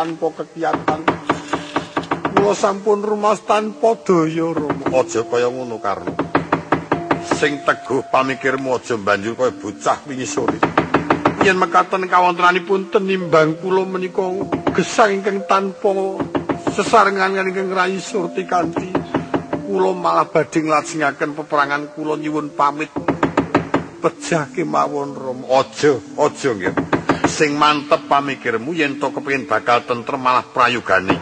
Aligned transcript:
tanpa 0.00 0.32
kekiatan 0.32 1.04
Kula 2.32 2.56
sampun 2.56 3.04
rumas 3.04 3.44
tanpa 3.44 4.00
daya 4.00 4.48
Rama 4.48 4.96
Aja 4.96 5.28
kaya 5.28 5.52
ngono 5.52 5.76
Karno. 5.76 6.16
Sing 7.36 7.60
teguh 7.68 8.08
pamikirmu 8.08 8.80
aja 8.80 8.96
banjur 8.96 9.36
kaya 9.36 9.52
bocah 9.52 10.00
wingi 10.08 10.24
sore 10.24 10.56
yen 11.44 11.60
mekaten 11.60 12.08
kawontenanipun 12.08 12.88
tenimbang 12.88 13.60
kula 13.60 13.84
menika 13.84 14.24
gesang 14.72 15.20
ingkang 15.20 15.44
tanpa 15.44 16.16
sesarengan 16.72 17.52
ingkang 17.52 17.68
rayi 17.68 18.00
surti 18.00 18.48
kanthi 18.48 18.88
kula 19.68 19.92
malah 19.92 20.24
badhe 20.32 20.64
nglajengaken 20.64 21.36
peperangan 21.36 21.92
kula 21.92 22.16
nyuwun 22.16 22.48
pamit. 22.56 22.88
Pejah 24.00 24.48
kemawon 24.56 25.12
Rom 25.12 25.44
aja 25.44 26.00
aja 26.16 26.50
nggih 26.56 26.89
sing 27.40 27.56
mantep 27.56 28.04
pamikirmu 28.04 28.76
yen 28.76 29.00
to 29.00 29.08
kepengin 29.16 29.48
bakal 29.48 29.80
tentrem 29.88 30.20
malah 30.20 30.44
prayogane 30.44 31.16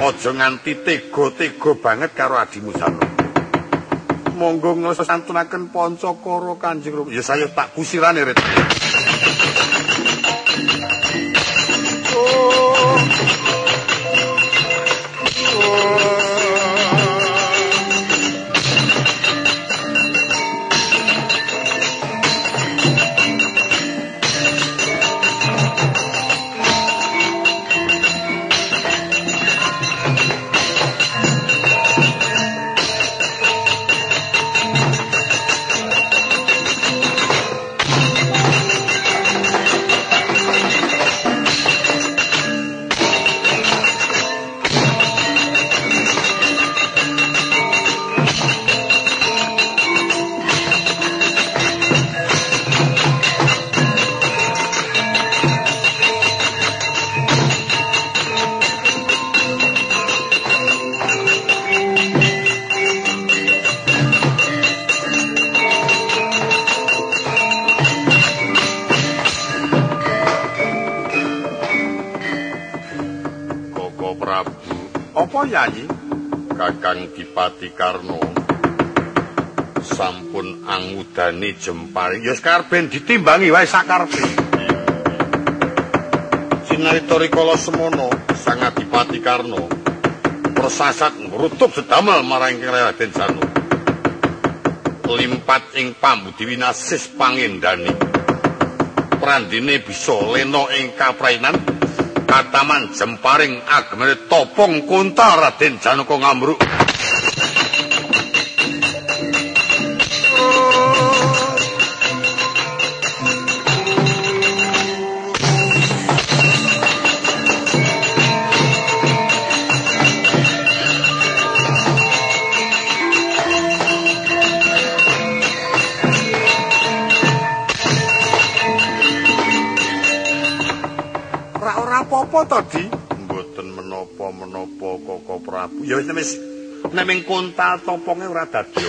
aja 0.00 0.30
nganti 0.32 0.72
tega-tega 0.80 1.76
banget 1.76 2.16
karo 2.16 2.40
adimu 2.40 2.72
sano 2.72 2.96
monggo 4.40 4.80
nglesantunaken 4.80 5.68
pancakara 5.68 6.56
Kanjeng 6.56 6.96
Rama. 6.96 7.12
Ya 7.12 7.20
saya 7.20 7.44
tak 7.52 7.76
kusirane, 7.76 8.24
Rit. 8.24 8.40
Jempari. 81.60 82.24
Ya 82.24 82.32
sekarben 82.32 82.88
ditimbangi 82.88 83.52
wae 83.52 83.68
sakarepe. 83.68 84.24
Sinarita 86.64 87.20
rikala 87.20 87.60
semono 87.60 88.08
Sang 88.32 88.64
Adipati 88.64 89.20
Karno 89.20 89.68
persasat 90.56 91.16
ngrutuk 91.20 91.76
sedamel 91.76 92.24
marang 92.24 92.56
Raden 92.56 93.12
Janu. 93.12 93.44
Limpat 95.10 95.74
ing 95.76 95.98
pambudi 95.98 96.46
winasis 96.46 97.10
pangendani. 97.18 97.90
Prandine 99.20 99.82
bisa 99.82 100.16
lena 100.32 100.70
ing 100.78 100.94
kaprainan 100.94 101.58
kataman 102.24 102.94
jemparing 102.94 103.58
agemane 103.66 104.30
topong 104.30 104.86
kunta 104.86 105.34
Raden 105.34 105.82
Janaka 105.82 106.14
ngamruk. 106.14 106.69
Apa-apa 132.40 132.72
to, 132.72 132.80
Di? 132.80 132.84
Mboten 133.28 133.68
menapa-menapa 133.76 134.88
Koko 135.04 135.36
Prabu. 135.44 135.84
Ya 135.84 136.00
wis 136.00 136.08
wis 136.08 136.30
nek 136.88 137.04
ming 137.04 137.20
kontal 137.28 137.84
toponge 137.84 138.24
ora 138.24 138.48
dadi. 138.48 138.80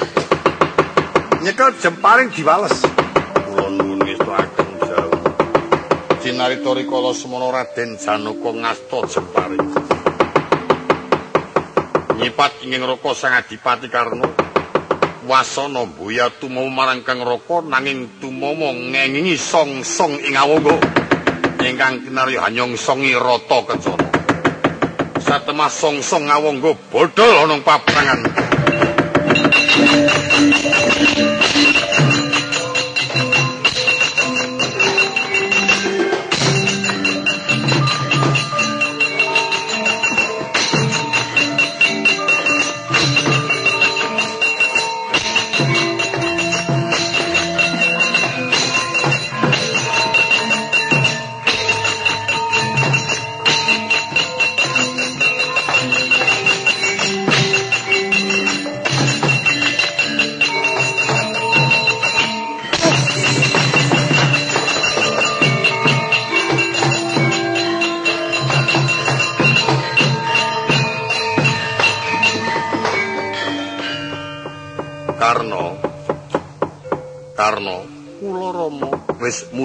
Nyekel 1.44 1.76
jemparing 1.84 2.32
diwales. 2.32 2.80
Kula 3.44 3.68
nuwun 3.76 4.00
ngestakaken 4.08 4.70
jauh. 4.88 5.20
Cinarita 6.24 6.72
rikala 6.72 7.12
semana 7.12 7.52
Raden 7.52 8.00
Janaka 8.00 8.50
ngasta 8.56 9.00
jemparing. 9.12 9.68
Nyipat 12.24 12.52
ing 12.64 12.80
raka 12.88 13.12
Sang 13.18 13.36
Adipati 13.36 13.92
Karna. 13.92 14.32
Wasana 15.28 15.86
mbuya 15.86 16.32
tumomo 16.40 16.72
marang 16.72 17.04
Kang 17.04 17.20
Raka 17.20 17.68
nanging 17.68 18.16
tumomo 18.24 18.72
ngengingi 18.72 19.36
song-song 19.36 20.24
ing 20.24 20.40
awangga. 20.40 21.01
Ingkang 21.72 22.04
kinarya 22.04 22.44
hanyong 22.44 22.76
songi 22.76 23.16
rata 23.16 23.64
kencana. 23.64 24.08
Satemah 25.24 25.72
song-song 25.72 26.28
ngawangga 26.28 26.76
bodol 26.92 27.48
ana 27.48 27.56
ing 27.56 27.64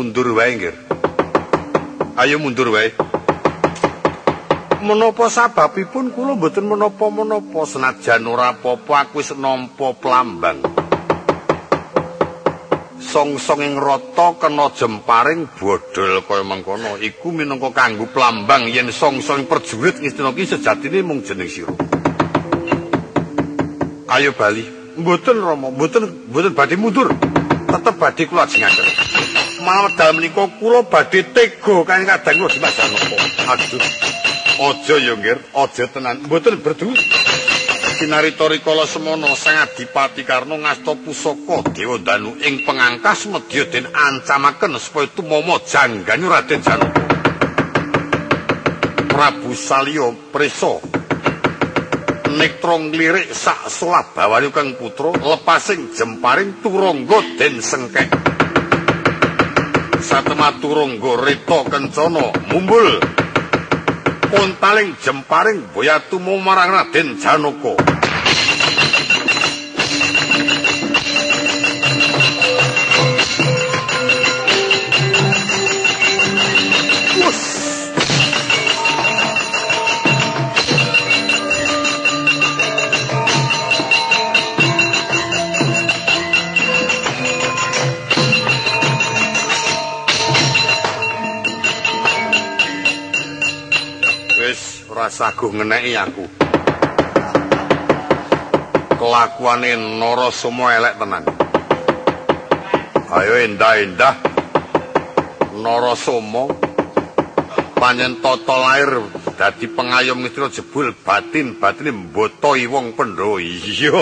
mundur 0.06 0.38
wae, 0.38 0.54
Nggir. 0.54 0.74
Ayo 2.14 2.38
mundur 2.38 2.70
wae. 2.70 2.94
menapa 4.86 5.26
sababipun 5.26 6.14
kula 6.14 6.38
mboten 6.38 6.62
menapa-menapa 6.62 7.66
senajan 7.66 8.22
ora 8.22 8.54
apa-apa 8.54 9.10
aku 9.10 9.18
wis 9.18 9.34
nampa 9.34 9.98
plambang. 9.98 10.62
Songsong 13.02 13.66
ing 13.66 13.74
rata 13.82 14.38
kena 14.38 14.70
jemparing 14.70 15.50
bodol 15.58 16.22
kaya 16.22 16.46
mengkono 16.46 17.02
iku 17.02 17.34
minangka 17.34 17.74
kanggo 17.74 18.06
plambang 18.06 18.70
yen 18.70 18.94
songsong 18.94 19.50
perjurit 19.50 19.98
ngistina 19.98 20.30
ki 20.30 20.46
sejatine 20.46 21.02
mung 21.02 21.26
jeneng 21.26 21.50
sira. 21.50 21.74
Ayo 24.06 24.30
bali. 24.38 24.62
Mboten 25.02 25.42
rama 25.42 25.74
mboten 25.74 26.30
mboten 26.30 26.54
badhe 26.54 26.78
mundur. 26.78 27.10
Tetep 27.66 27.94
badhe 27.98 28.22
kula 28.30 28.46
jengaken 28.46 29.05
malah 29.66 29.90
dalem 29.98 30.22
menika 30.22 30.46
kula 30.62 30.86
badhe 30.86 31.26
tega 31.34 31.76
kan 31.82 32.06
kadang 32.06 32.46
kula 32.46 32.50
dimajan 32.54 32.86
napa 32.94 33.16
aduh 33.50 33.84
Aja 34.56 34.96
ya, 34.96 35.12
Ngir, 35.12 35.36
aja 35.52 35.84
tenan. 35.84 36.24
Mboten 36.24 36.64
berdu. 36.64 36.88
Sinarita 38.00 38.48
rikala 38.48 38.88
semana 38.88 39.36
Sang 39.36 39.56
Adipati 39.56 40.24
Karna 40.24 40.56
ngasta 40.56 40.96
pusaka 40.96 41.76
Dewa 41.76 42.00
Danu 42.00 42.36
ing 42.40 42.64
pengangkas 42.64 43.28
medya 43.28 43.68
den 43.68 43.84
ancamaken 43.92 44.80
supaya 44.80 45.12
tumama 45.12 45.60
janggane 45.60 46.24
Raden 46.24 46.60
Janaka. 46.64 47.04
Prabu 49.12 49.52
Salya 49.52 50.08
Presa 50.32 50.80
Nektrong 52.36 52.92
lirik 52.96 53.32
sak 53.32 53.68
solabawane 53.68 54.52
kang 54.52 54.76
putra 54.76 55.12
lepasing 55.16 55.92
jemparing 55.92 56.64
turangga 56.64 57.20
den 57.36 57.60
sengkek. 57.60 58.35
Satemah 60.06 60.62
turangga 60.62 61.18
reta 61.18 61.66
kencana 61.66 62.30
mumbul 62.54 63.02
kontaling 64.30 64.94
jemparing 65.02 65.66
boyatu 65.74 66.22
marang 66.22 66.70
Raden 66.70 67.18
Janaka. 67.18 68.05
Sago 95.10 95.52
ngeneki 95.52 95.92
aku. 95.96 96.24
Kelakuane 98.96 99.76
Narasoma 99.76 100.66
elek 100.76 100.94
tenan. 100.96 101.24
Ayo 103.12 103.34
endah-endah 103.44 104.14
Narasoma 105.56 106.50
panjen 107.76 108.18
tata 108.24 108.56
lair 108.56 109.04
dadi 109.36 109.68
pengayom 109.68 110.16
mitra 110.16 110.48
jebul 110.48 110.96
batin-batine 110.96 111.92
mboto 111.92 112.56
wong 112.56 112.96
Pandhawa. 112.96 113.38
Iya. 113.40 114.00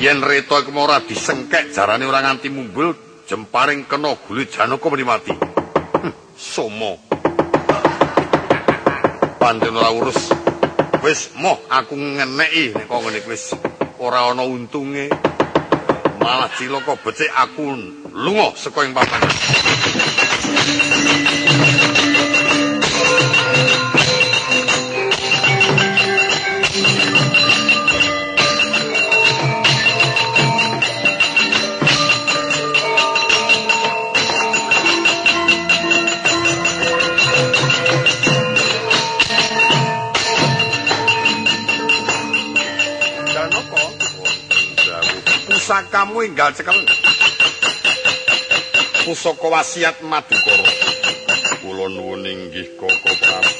Yen 0.00 0.24
reta 0.24 0.64
iku 0.64 0.72
ora 0.80 0.98
disengkek 1.04 1.76
jarane 1.76 2.08
ora 2.08 2.24
nganti 2.24 2.48
mumbul 2.48 2.96
jemparing 3.28 3.84
kena 3.84 4.16
gulu 4.16 4.42
Janaka 4.48 4.88
mati. 5.04 5.34
Hm, 5.36 6.12
Somo. 6.34 7.09
Pancen 9.40 9.72
ora 9.72 9.90
urus. 9.96 10.28
Wis 11.00 11.32
moh 11.40 11.56
aku 11.72 11.96
ngeneki 11.96 12.76
nek 12.76 12.84
kok 12.84 13.00
ngene 13.00 13.20
wis 13.24 13.56
ora 13.96 14.28
ana 14.28 14.44
untunge. 14.44 15.08
Malah 16.20 16.52
cilaka 16.52 17.00
becik 17.00 17.32
aku 17.32 17.72
lunga 18.12 18.52
saka 18.52 18.84
ing 18.84 18.92
papan. 18.92 19.24
Pusakamu 46.00 46.24
enggal 46.24 46.50
cekel. 46.56 46.80
Pusaka 49.04 49.46
wasiat 49.52 50.00
Madukara. 50.00 50.68
Kula 51.60 51.92
nuwun 51.92 52.24
inggih 52.24 52.72
Koko 52.80 53.12
Prabu. 53.20 53.52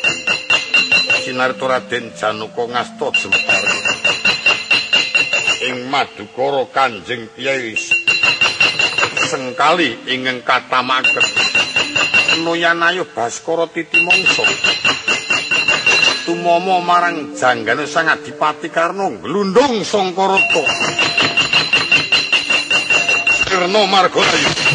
Sinarta 1.21 1.65
Raden 1.69 2.17
Janaka 2.17 2.65
ngasta 2.65 3.09
jempar. 3.21 3.65
Ing 5.69 5.77
Madukara 5.93 6.65
Kanjeng 6.73 7.29
Kyai 7.37 7.77
sengkali 9.29 10.01
ingkang 10.09 10.41
katamaken. 10.41 11.27
Nuyanayu 12.41 13.05
Baskara 13.13 13.69
Titi 13.69 14.01
Mangsa. 14.01 14.49
Tumomo 16.25 16.81
marang 16.81 17.37
janggane 17.37 17.85
Sang 17.85 18.09
Adipati 18.09 18.73
Karna 18.73 19.13
glundung 19.21 19.85
Sangkarata. 19.85 20.65
no, 23.69 23.87
Marco. 23.87 24.20
Are 24.20 24.37
you? 24.37 24.69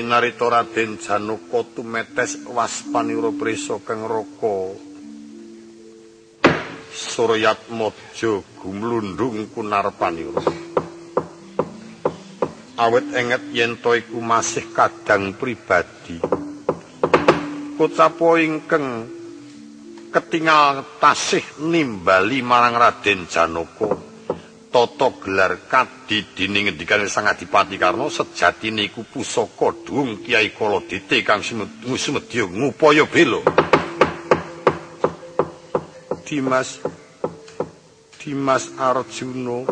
Narita 0.00 0.48
Raden 0.48 0.96
Janaka 0.96 1.60
tumetes 1.76 2.48
waspanira 2.48 3.28
prisa 3.36 3.76
kang 3.84 4.08
raka 4.08 4.72
Suryat 6.88 7.68
Mojo 7.68 8.40
gumlundung 8.56 9.52
kunarpanira. 9.52 10.40
Awet 12.80 13.06
enget 13.12 13.44
yen 13.52 13.76
to 13.84 13.92
iku 13.92 14.16
masih 14.16 14.72
kadang 14.72 15.36
pribadi. 15.36 16.16
Kucapo 17.76 18.40
ingkang 18.40 19.08
ketingal 20.08 20.88
tasih 20.96 21.44
nimbali 21.68 22.40
marang 22.40 22.80
Raden 22.80 23.28
Janaka 23.28 24.11
tata 24.72 25.12
gelar 25.20 25.68
kadi 25.68 26.32
dini 26.32 26.64
ngendikane 26.64 27.04
Sang 27.04 27.28
Adipati 27.28 27.76
Karna 27.76 28.08
sejatine 28.08 28.88
iku 28.88 29.04
pusaka 29.04 29.68
dung 29.84 30.24
Kiai 30.24 30.48
Kaladite 30.56 31.20
kang 31.20 31.44
sumedya 31.44 32.48
ngupaya 32.48 33.04
bela. 33.04 33.44
Dimas 36.24 36.80
Dimas 38.16 38.72
Arjuna 38.80 39.68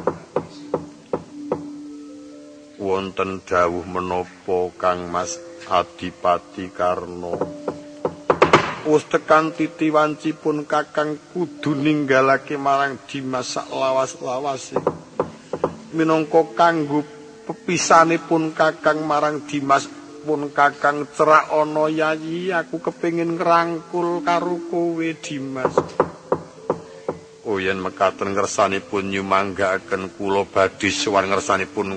wonten 2.77 3.41
dawuh 3.49 3.89
menapa 3.89 4.69
Kang 4.77 5.09
Mas 5.09 5.41
Adipati 5.73 6.69
Karna 6.69 7.60
Wus 8.91 9.07
tekan 9.07 9.55
titi 9.55 9.87
wancipun 9.87 10.67
kakang 10.67 11.15
kudu 11.31 11.79
ninggalake 11.79 12.59
marang 12.59 12.99
Dimas 13.07 13.55
sak 13.55 13.71
lawas-lawase. 13.71 14.83
Minangka 15.95 16.43
kanggo 16.59 17.07
pepisanipun 17.47 18.51
kakang 18.51 19.07
marang 19.07 19.47
Dimas 19.47 19.87
pun 20.27 20.51
kakang 20.51 21.07
cerak 21.07 21.55
ana 21.55 21.87
yayi 21.87 22.51
aku 22.51 22.83
kepengin 22.83 23.39
ngrangkul 23.39 24.27
karo 24.27 24.59
kowe 24.67 25.07
Dimas. 25.23 25.71
Oh 27.47 27.63
yen 27.63 27.79
mekaten 27.79 28.35
ngersanipun 28.35 29.07
nyumanggaaken 29.07 30.19
kula 30.19 30.43
badhe 30.51 30.91
sowan 30.91 31.31
ngersanipun 31.31 31.95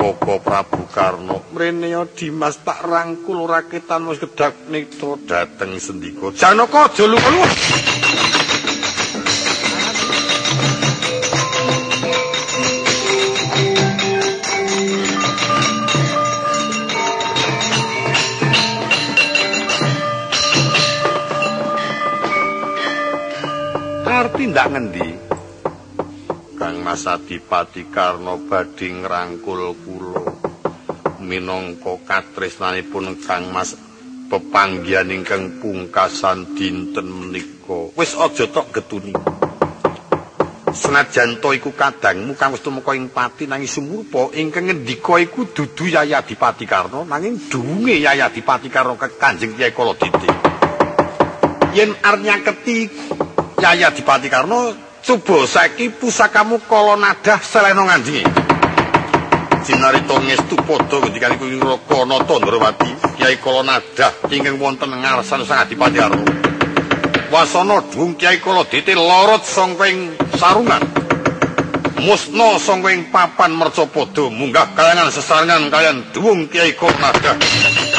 Koko 0.00 0.40
Prabu 0.40 0.88
Karno. 0.88 1.44
Mrene 1.52 1.92
Dimas 2.16 2.56
tak 2.64 2.80
rangkul 2.88 3.44
raketan 3.44 4.08
wis 4.08 4.16
gedhak 4.16 4.56
nitra 4.72 5.20
dateng 5.28 5.76
sendika. 5.76 6.32
Janaka 6.32 6.88
aja 6.88 7.04
lupa 7.04 7.28
Arti 24.08 24.48
ndak 24.48 24.66
ngendi? 24.72 25.19
Mas 26.80 27.04
Adipati 27.04 27.86
Karna 27.92 28.40
badhe 28.40 28.88
ngrangkul 28.88 29.76
kula 29.84 30.24
minangka 31.20 32.00
katresnanipun 32.08 33.20
Kang 33.20 33.52
Mas 33.52 33.76
pepanggihan 34.30 35.10
ingkang 35.10 35.60
pungkasan 35.60 36.54
dinten 36.54 37.10
menika. 37.10 37.92
Wis 37.98 38.14
aja 38.16 38.46
tok 38.48 38.70
getuni. 38.70 39.12
Senajan 40.70 41.42
to 41.42 41.50
iku 41.50 41.74
kadangmu 41.74 42.38
kang 42.38 42.54
wis 42.54 42.62
tumeka 42.62 42.94
ing 42.94 43.10
pati 43.10 43.50
nanging 43.50 43.66
sumurpa 43.66 44.30
ingkang 44.38 44.70
ngendika 44.70 45.18
iku 45.18 45.50
dudu 45.50 45.90
Yaya 45.90 46.22
Adipati 46.22 46.62
Karna 46.62 47.02
nanging 47.02 47.50
duwunge 47.50 47.98
Yaya 47.98 48.30
Adipati 48.30 48.70
Karna 48.70 48.94
Kanjeng 48.94 49.58
Kyai 49.58 49.74
Kaladite. 49.74 50.30
Yen 51.74 51.90
arnya 52.06 52.38
keti 52.38 52.86
Yaya 53.58 53.90
Adipati 53.90 54.30
Karna 54.30 54.89
Coba 55.00 55.48
saiki 55.48 55.88
pusakamu 55.88 56.60
kala 56.68 57.00
nadah 57.00 57.40
selena 57.40 57.88
ngandingi. 57.88 58.20
Jinarita 59.64 60.16
ngestu 60.20 60.60
padha 60.60 61.00
ngendikane 61.00 61.40
kuwi 61.40 61.56
Raka 61.56 62.04
Nata 62.04 62.34
Ndrawati, 62.36 62.90
Kyai 63.16 63.40
kala 63.40 63.64
nadah 63.64 64.12
ingkang 64.28 64.60
wonten 64.60 64.92
ngarsan 64.92 65.48
Sang 65.48 65.64
Adipati 65.64 65.96
Arna. 66.04 66.20
Wasana 67.32 67.80
dung 67.88 68.12
Kyai 68.20 68.44
kala 68.44 68.68
dite 68.68 68.92
lorot 68.92 69.40
sangking 69.40 70.20
sarungan. 70.36 70.84
Musna 72.04 72.60
sangking 72.60 73.08
papan 73.08 73.56
mercapada 73.56 74.28
munggah 74.28 74.68
kayangan 74.76 75.08
sesarengan 75.08 75.72
kalian 75.72 76.12
dung 76.12 76.44
Kyai 76.44 76.76
kala 76.76 76.92
nadah. 77.00 77.89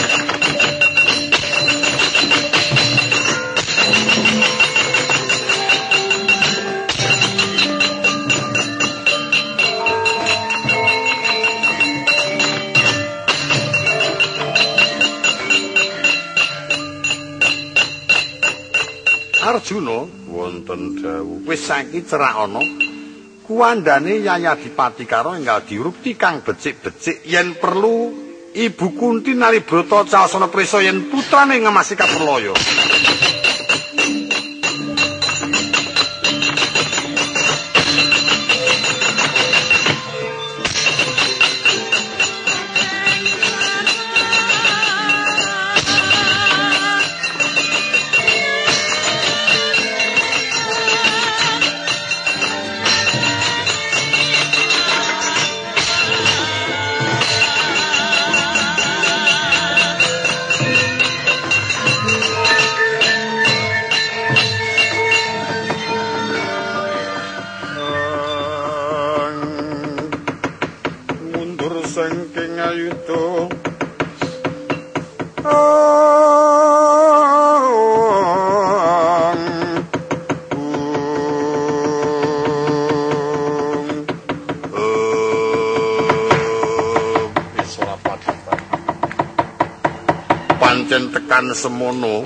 Arjuna. 19.72 20.04
Wonten 20.28 21.00
dawuh. 21.00 21.48
Wis 21.48 21.64
saiki 21.64 22.04
cerak 22.04 22.36
ana. 22.44 22.60
Kuandane 23.48 24.20
Yaya 24.20 24.60
Dipati 24.60 25.08
karo 25.08 25.32
enggal 25.32 25.64
diurupti 25.64 26.20
kang 26.20 26.44
becik-becik 26.44 27.24
yen 27.24 27.56
perlu 27.56 28.12
Ibu 28.52 28.88
Kunti 29.00 29.32
Nalibrata 29.32 30.04
Cawasana 30.04 30.52
Prisa 30.52 30.84
yen 30.84 31.08
putrane 31.08 31.56
ngemasi 31.56 31.96
kaperloyo 91.42 91.56
semono. 91.56 92.24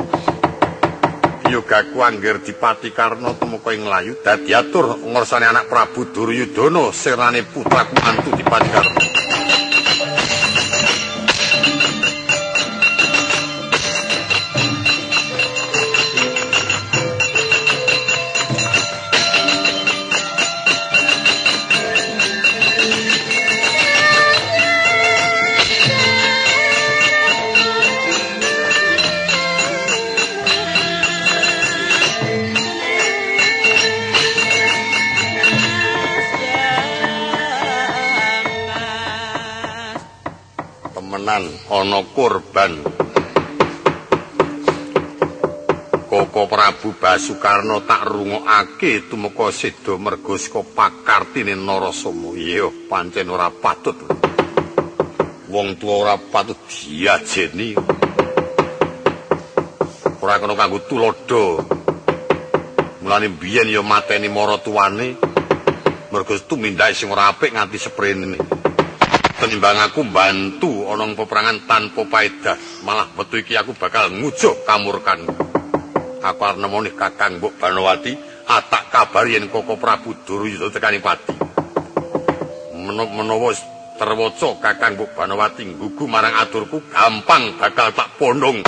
Yogaku 1.52 2.04
angger 2.04 2.40
dipati 2.44 2.92
karna 2.92 3.34
tumeka 3.40 3.72
ing 3.72 3.86
layu 3.86 4.18
dadi 4.24 4.52
atur 4.54 4.98
ngorsane 4.98 5.46
anak 5.46 5.70
Prabu 5.70 6.10
Duryudana 6.12 6.92
serane 6.92 7.46
putraku 7.46 7.96
mantu 8.02 8.34
dipati 8.36 8.70
karna 8.74 9.15
ana 41.86 42.02
korban 42.18 42.82
Koko 46.10 46.48
Prabu 46.50 46.98
Basukarno 46.98 47.86
tak 47.86 48.10
rungokake 48.10 49.06
tumeka 49.06 49.52
seda 49.54 49.94
merga 50.00 50.34
saka 50.40 50.64
pakartine 50.64 51.54
Narasoma. 51.60 52.32
Iya, 52.34 52.72
pancen 52.90 53.30
ora 53.30 53.52
patut. 53.52 54.00
Wong 55.52 55.76
tuwa 55.76 55.94
ora 56.08 56.16
patut 56.18 56.58
diajeni. 56.72 57.76
Ora 60.24 60.40
kena 60.40 60.56
kanggo 60.56 60.80
tulodo. 60.88 61.68
Mulane 63.04 63.28
biyen 63.30 63.70
ya 63.70 63.84
mateni 63.84 64.32
mara 64.32 64.58
tuane. 64.58 65.20
Merga 66.16 66.34
tumindake 66.48 66.96
sing 66.96 67.12
ora 67.12 67.28
apik 67.28 67.52
nganti 67.52 67.78
seprene. 67.78 68.55
Tenimbang 69.46 69.78
aku 69.78 70.02
bantu 70.10 70.90
ana 70.90 71.06
peperangan 71.14 71.70
tanpa 71.70 72.02
paedah, 72.02 72.82
malah 72.82 73.14
metu 73.14 73.38
iki 73.38 73.54
aku 73.54 73.78
bakal 73.78 74.10
ngujuk 74.10 74.66
kamurkanku. 74.66 75.38
aku 76.18 76.42
arep 76.42 76.58
nemoni 76.58 76.90
Kakang 76.98 77.38
Mbok 77.38 77.54
Banowati 77.62 78.18
atak 78.50 78.90
kabar 78.90 79.30
yen 79.30 79.46
Koko 79.54 79.78
Prabu 79.78 80.18
Duryudana 80.26 80.74
tekani 80.74 80.98
pati. 80.98 81.38
Menawa 82.90 83.54
terwaca 84.02 84.50
Kakang 84.66 84.98
Mbok 84.98 85.14
Banowati 85.14 85.62
nggugu 85.62 86.10
marang 86.10 86.42
aturku 86.42 86.82
gampang 86.90 87.54
bakal 87.62 87.94
tak 87.94 88.18
pondong. 88.18 88.66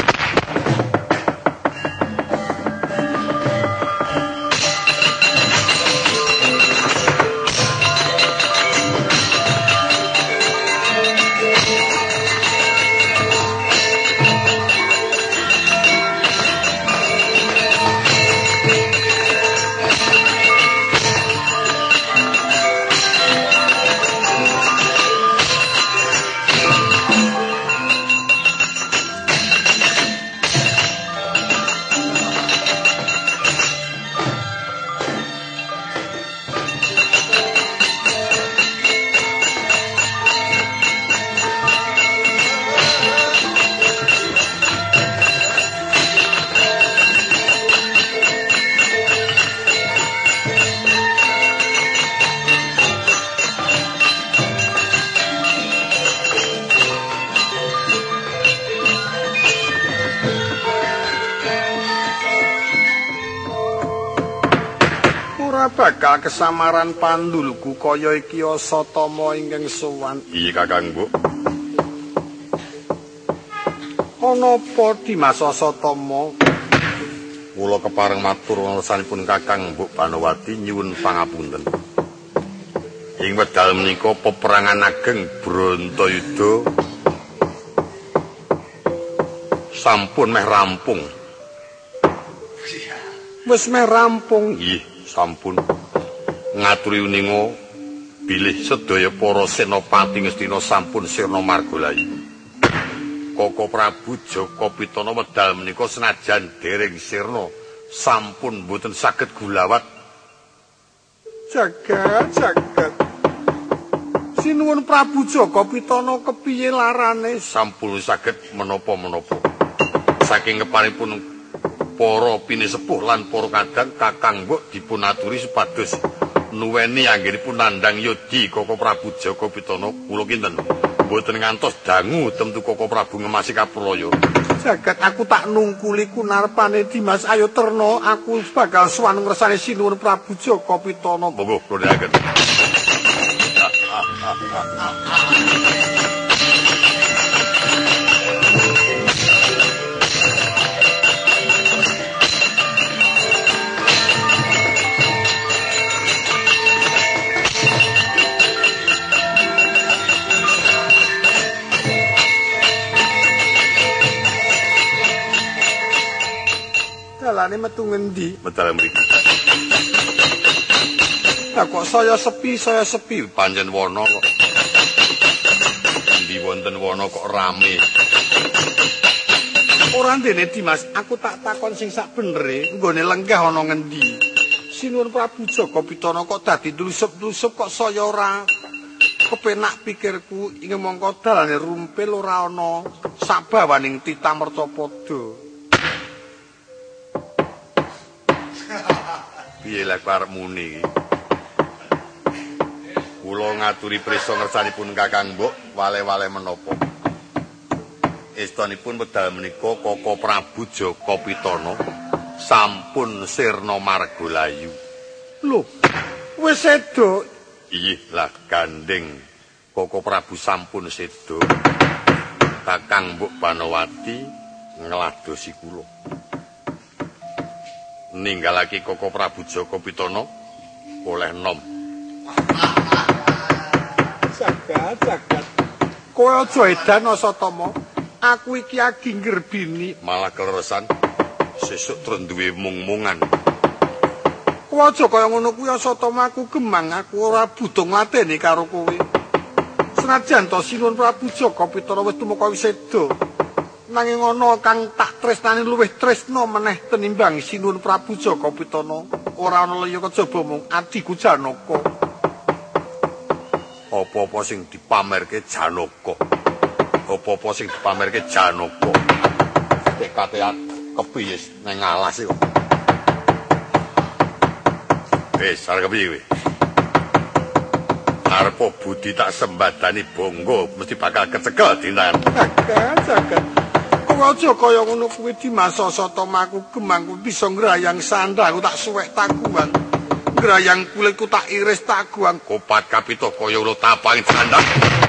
Kesamaran 66.21 66.97
pandulku 66.97 67.77
kaya 67.77 68.17
iki 68.17 68.41
asatama 68.41 69.37
ingkang 69.37 69.69
sowan. 69.69 70.21
Iya 70.33 70.51
Kakang, 70.63 70.93
Bu. 70.93 71.05
Ana 74.27 74.59
apa 74.59 74.87
Dimas 75.07 75.39
Asatama? 75.39 76.35
Kula 77.55 77.79
kepareng 77.79 78.19
matur 78.19 78.59
wontenipun 78.59 79.23
Kakang 79.23 79.73
Mbok 79.73 79.95
Panowati 79.95 80.59
nyuwun 80.59 80.93
pangapunten. 80.99 81.63
Ing 83.23 83.31
wedal 83.39 83.71
menika 83.73 84.11
peperangan 84.13 84.83
ageng 84.83 85.25
Brontoyuda 85.41 86.53
sampun 89.71 90.29
meh 90.35 90.45
rampung. 90.45 91.01
Wis 93.47 93.63
meh 93.71 93.87
rampung. 93.87 94.59
Nggih. 94.59 94.97
sampun 95.07 95.55
ngaturi 96.57 97.05
uninga 97.05 97.53
bilih 98.25 98.57
sedaya 98.65 99.13
para 99.13 99.45
senopati 99.45 100.25
ngestina 100.25 100.57
sampun 100.57 101.05
sirna 101.05 101.39
margalayu 101.39 102.27
Koko 103.37 103.69
Prabu 103.69 104.17
Joko 104.25 104.73
Pitana 104.73 105.13
medal 105.13 105.53
menika 105.53 105.85
senajan 105.85 106.57
dereng 106.57 106.97
sirna 106.97 107.45
sampun 107.93 108.65
mboten 108.65 108.97
saged 108.97 109.29
gulawat. 109.37 109.85
Jagat 111.53 112.33
jagat. 112.33 112.93
Sinuwun 114.41 114.89
Prabu 114.89 115.29
Joko 115.29 115.69
Pitana 115.69 116.17
kepiye 116.25 116.73
larane? 116.73 117.37
Sampun 117.37 118.01
saged 118.01 118.57
menapa-menapa. 118.57 119.37
Saking 120.25 120.65
keparipun 120.65 121.21
para 121.93 122.41
pinisepuh 122.41 123.05
lan 123.05 123.29
para 123.29 123.53
kadang 123.53 123.93
kakang 124.01 124.49
mbok 124.49 124.73
dipun 124.73 125.05
aturi 125.05 125.37
supados 125.37 125.93
nuweni 126.51 127.07
anggenipun 127.07 127.57
nandhang 127.57 127.99
yodi 127.99 128.49
Koko 128.49 128.77
Prabu 128.77 129.11
Joko 129.19 129.49
Pitana 129.49 129.91
kula 130.07 130.23
kinten? 130.25 130.55
Mboten 131.05 131.39
ngantos 131.39 131.75
dangu 131.85 132.31
temtu 132.31 132.61
Koko 132.61 132.87
Prabu 132.87 133.19
ngemasi 133.19 133.53
kapuraya 133.53 134.11
jagat 134.67 134.99
aku 134.99 135.23
tak 135.23 135.47
nungkuli 135.47 136.11
kunarpane 136.11 136.89
Dimas 136.91 137.23
Ayo 137.23 137.47
Terno 137.47 138.03
aku 138.03 138.41
bakal 138.51 138.91
suwan 138.91 139.21
ngersane 139.23 139.55
sinuwun 139.55 139.95
Prabu 139.95 140.35
Joko 140.35 140.81
Pitana 140.83 141.31
monggo 141.31 141.63
kula 141.69 141.95
dalane 167.47 167.63
metu 167.63 167.87
ngendi? 167.87 168.43
Medal 168.43 168.75
mriki. 168.75 169.03
Lah 171.55 171.63
kok 171.63 171.87
saya 171.87 172.19
sepi, 172.19 172.59
saya 172.59 172.83
sepi 172.83 173.23
panjen 173.31 173.71
wana 173.71 174.03
kok. 174.03 174.25
Endi 176.11 176.43
wonten 176.43 176.75
wana 176.75 177.07
kok 177.07 177.23
rame. 177.31 177.79
Ora 179.95 180.19
ndene 180.19 180.51
Dimas, 180.51 180.91
aku 180.91 181.15
tak 181.15 181.39
takon 181.39 181.71
sing 181.71 181.87
sak 181.87 182.19
benere, 182.19 182.75
nggone 182.75 182.99
lenggah 182.99 183.47
ana 183.47 183.63
ngendi? 183.63 184.19
Sinuwun 184.75 185.07
Prabu 185.07 185.47
Joko 185.47 185.87
Pitana 185.87 186.27
kok 186.27 186.43
dadi 186.43 186.75
dlusup-dlusup 186.75 187.55
kok 187.55 187.71
saya 187.71 188.03
ora 188.03 188.43
kepenak 189.31 189.87
pikirku 189.87 190.51
ing 190.59 190.75
mongko 190.75 191.23
dalane 191.23 191.55
rumpil 191.55 192.11
ora 192.11 192.43
ana 192.43 192.83
sabawaning 193.23 194.03
titah 194.03 194.35
mercapada. 194.35 195.46
Piye 199.67 199.83
lek 199.83 200.07
arep 200.07 200.31
muni? 200.31 200.79
Kula 203.19 203.59
ngaturi 203.59 203.99
prisa 203.99 204.31
ngersanipun 204.39 204.95
Kakang 204.95 205.35
Mbok 205.35 205.75
wale-wale 205.75 206.31
menapa? 206.31 206.71
Estunipun 208.39 208.95
medal 208.95 209.35
menika 209.35 209.75
Koko 209.83 210.15
Prabu 210.15 210.71
Joko 210.71 211.19
Pitana 211.19 211.75
sampun 212.39 213.27
sirna 213.27 213.75
margolayu. 213.83 214.71
Lho 215.43 215.67
wis 216.39 216.63
sedo 216.63 217.27
iya 217.67 217.99
lah 218.15 218.31
gandeng. 218.47 219.19
Koko 219.75 219.99
Prabu 219.99 220.39
sampun 220.39 220.87
sedo 220.87 221.43
Kakang 222.63 223.19
Mbok 223.19 223.35
Panowati 223.43 224.15
ngladosi 224.79 225.51
kula 225.59 225.96
ninggalake 228.17 228.81
Koko 228.81 229.13
Prabu 229.13 229.45
Joko 229.45 229.77
Pitana 229.77 230.25
oleh 231.05 231.31
nom. 231.37 231.57
Jagat, 234.33 234.97
jagat. 235.05 235.45
Kowe 236.11 236.33
aja 236.41 236.63
edan 236.65 237.05
Asatama. 237.13 237.69
Aku 238.17 238.57
iki 238.57 238.81
aging 238.81 239.21
gerbini 239.21 239.93
malah 240.01 240.33
kleresan 240.33 240.89
sesuk 241.61 242.01
trenduwe 242.01 242.49
mung-mungan. 242.49 243.21
Kowe 244.67 244.81
aja 244.81 245.05
kaya 245.05 245.29
ngono 245.29 245.53
kuwi 245.53 245.69
Asatama 245.69 246.33
aku 246.33 246.49
gemang 246.49 246.89
aku 246.89 247.21
ora 247.21 247.45
butuh 247.45 247.85
nglateni 247.85 248.41
karo 248.41 248.65
kowe. 248.65 248.97
Senajan 250.01 250.49
to 250.49 250.59
Sinuwun 250.65 250.97
Prabu 250.97 251.29
Jaka 251.29 251.69
Pitara 251.69 252.01
wis 252.01 252.17
tumeka 252.17 252.49
seda. 252.57 253.26
Nanging 253.87 254.19
ana 254.19 254.59
kang 254.59 254.91
tak 254.99 255.23
tresnani 255.23 255.63
luwih 255.63 255.95
tresna 255.95 256.43
meneh 256.43 256.91
tenimbang 256.91 257.39
Sinuwun 257.39 257.79
Prabu 257.79 258.19
Jaka 258.19 258.51
Pitana. 258.51 259.07
Ora 259.39 259.63
ana 259.63 259.79
liya 259.87 260.03
kejaba 260.03 260.43
mung 260.43 260.67
adiku 260.67 261.15
Janaka. 261.15 261.79
Apa-apa 263.87 264.43
sing 264.43 264.67
dipamerke 264.67 265.47
Janaka. 265.47 266.19
Apa-apa 267.07 267.47
sing 267.55 267.71
dipamerke 267.71 268.27
Janaka. 268.27 268.91
Tekate 269.95 270.43
kepiye 270.91 271.39
nang 271.63 271.79
alas 271.79 272.19
kok. 272.19 272.35
Wis, 275.39 275.63
arep 275.71 275.87
kepiye 275.87 276.05
kowe? 276.11 276.21
Arpo 278.27 278.75
budi 278.83 279.15
tak 279.15 279.31
sembadani 279.31 280.03
bongo 280.11 280.67
mesti 280.75 280.99
bakal 280.99 281.31
kecekel 281.31 281.79
dinan. 281.79 282.19
Jagat, 282.35 282.99
jagat. 283.07 283.66
Aja 284.17 284.51
kaya 284.57 284.81
ngono 284.83 285.07
kuwi 285.07 285.37
di 285.39 285.47
masa 285.47 285.87
soto 285.93 286.25
maku 286.27 286.59
gemangku 286.73 287.15
bisa 287.21 287.47
ngrayang 287.47 288.03
sandangku 288.03 288.59
tak 288.59 288.75
suwek 288.75 289.15
takuan. 289.15 289.71
Ngrayang 290.35 290.89
kulitku 290.91 291.31
tak 291.31 291.47
iris 291.47 291.85
takuan. 291.87 292.41
Kopat 292.43 292.91
kapito 292.91 293.31
kaya 293.31 293.61
lo 293.63 293.77
tapang 293.79 294.19
sandang. 294.25 295.06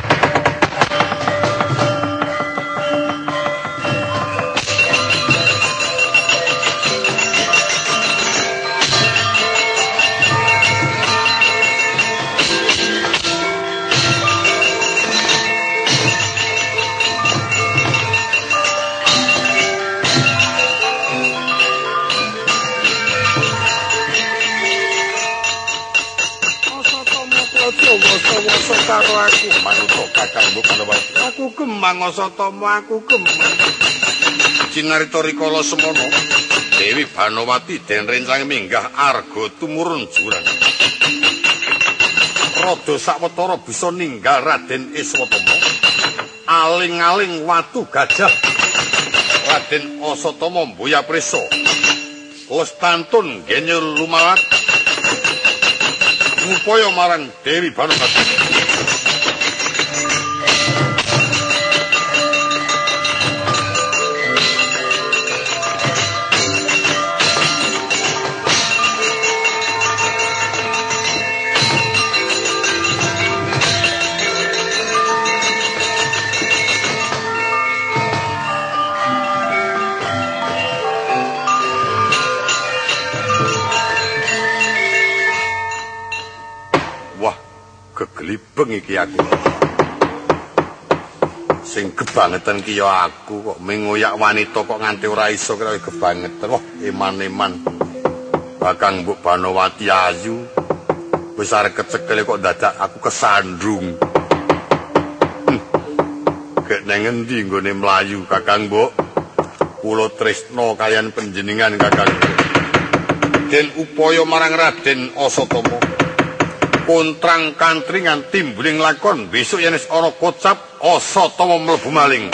Aku 31.79 31.87
gemang 31.87 32.11
Asatama, 32.11 32.83
aku 32.83 33.07
gemang. 33.07 33.39
Cinarita 34.75 35.23
rikala 35.23 35.63
semono, 35.63 36.11
Dewi 36.75 37.07
Banowati 37.07 37.79
den 37.87 38.03
rencang 38.03 38.51
minggah 38.51 38.91
arga 38.99 39.47
tumurun 39.63 40.11
jurang. 40.11 40.43
Rada 42.59 42.95
sawetara 42.99 43.63
bisa 43.63 43.95
ninggal 43.95 44.43
Raden 44.43 44.91
Iswatama. 44.91 45.55
Aling-aling 46.51 47.47
watu 47.47 47.87
gajah. 47.87 48.35
Raden 49.47 50.03
Asatama 50.03 50.67
mboya 50.75 51.07
prisa. 51.07 51.39
Lestantun 52.51 53.47
genyul 53.47 54.03
lumarat. 54.03 54.43
upaya 56.43 56.91
marang 56.91 57.31
Dewi 57.47 57.71
Banupati. 57.71 58.38
Geglibeng 88.69 88.85
iki 88.85 88.95
aku. 89.01 89.19
Sing 91.65 91.93
kebangetan 91.93 92.61
ki 92.65 92.81
aku 92.81 93.45
kok 93.45 93.59
mengoyak 93.61 94.17
wanita 94.17 94.65
kok 94.65 94.81
nganti 94.81 95.07
ora 95.09 95.33
iso 95.33 95.57
kira 95.57 95.77
kebangetan. 95.81 96.49
Wah, 96.53 96.63
iman-iman. 96.85 97.53
Bakang 98.61 99.05
Mbok 99.05 99.25
Banowati 99.25 99.89
ayu. 99.89 100.45
Arek 101.39 101.81
kecekel 101.81 102.27
kok 102.27 102.43
dadak 102.43 102.75
aku 102.77 102.99
kesandung. 103.09 103.95
Hm. 105.49 105.61
Gek 106.67 106.83
nang 106.85 107.07
endi 107.07 107.47
nggone 107.47 107.73
mlayu 107.79 108.27
Kakang 108.27 108.69
Mbok? 108.69 108.91
Kula 109.79 110.11
tresna 110.19 110.75
kalian 110.75 111.15
panjenengan 111.15 111.79
Kakang. 111.79 112.11
Den 113.49 113.73
upaya 113.81 114.27
marang 114.29 114.53
Raden 114.53 115.15
Asatama. 115.17 115.98
Kontrang 116.89 117.53
kantringan 117.61 118.33
timbuling 118.33 118.81
lakon 118.81 119.29
besok 119.29 119.61
yen 119.61 119.77
ana 119.77 120.09
kocap 120.17 120.57
asa 120.81 121.29
tawa 121.37 121.61
mlebu 121.61 121.93
maling 121.93 122.33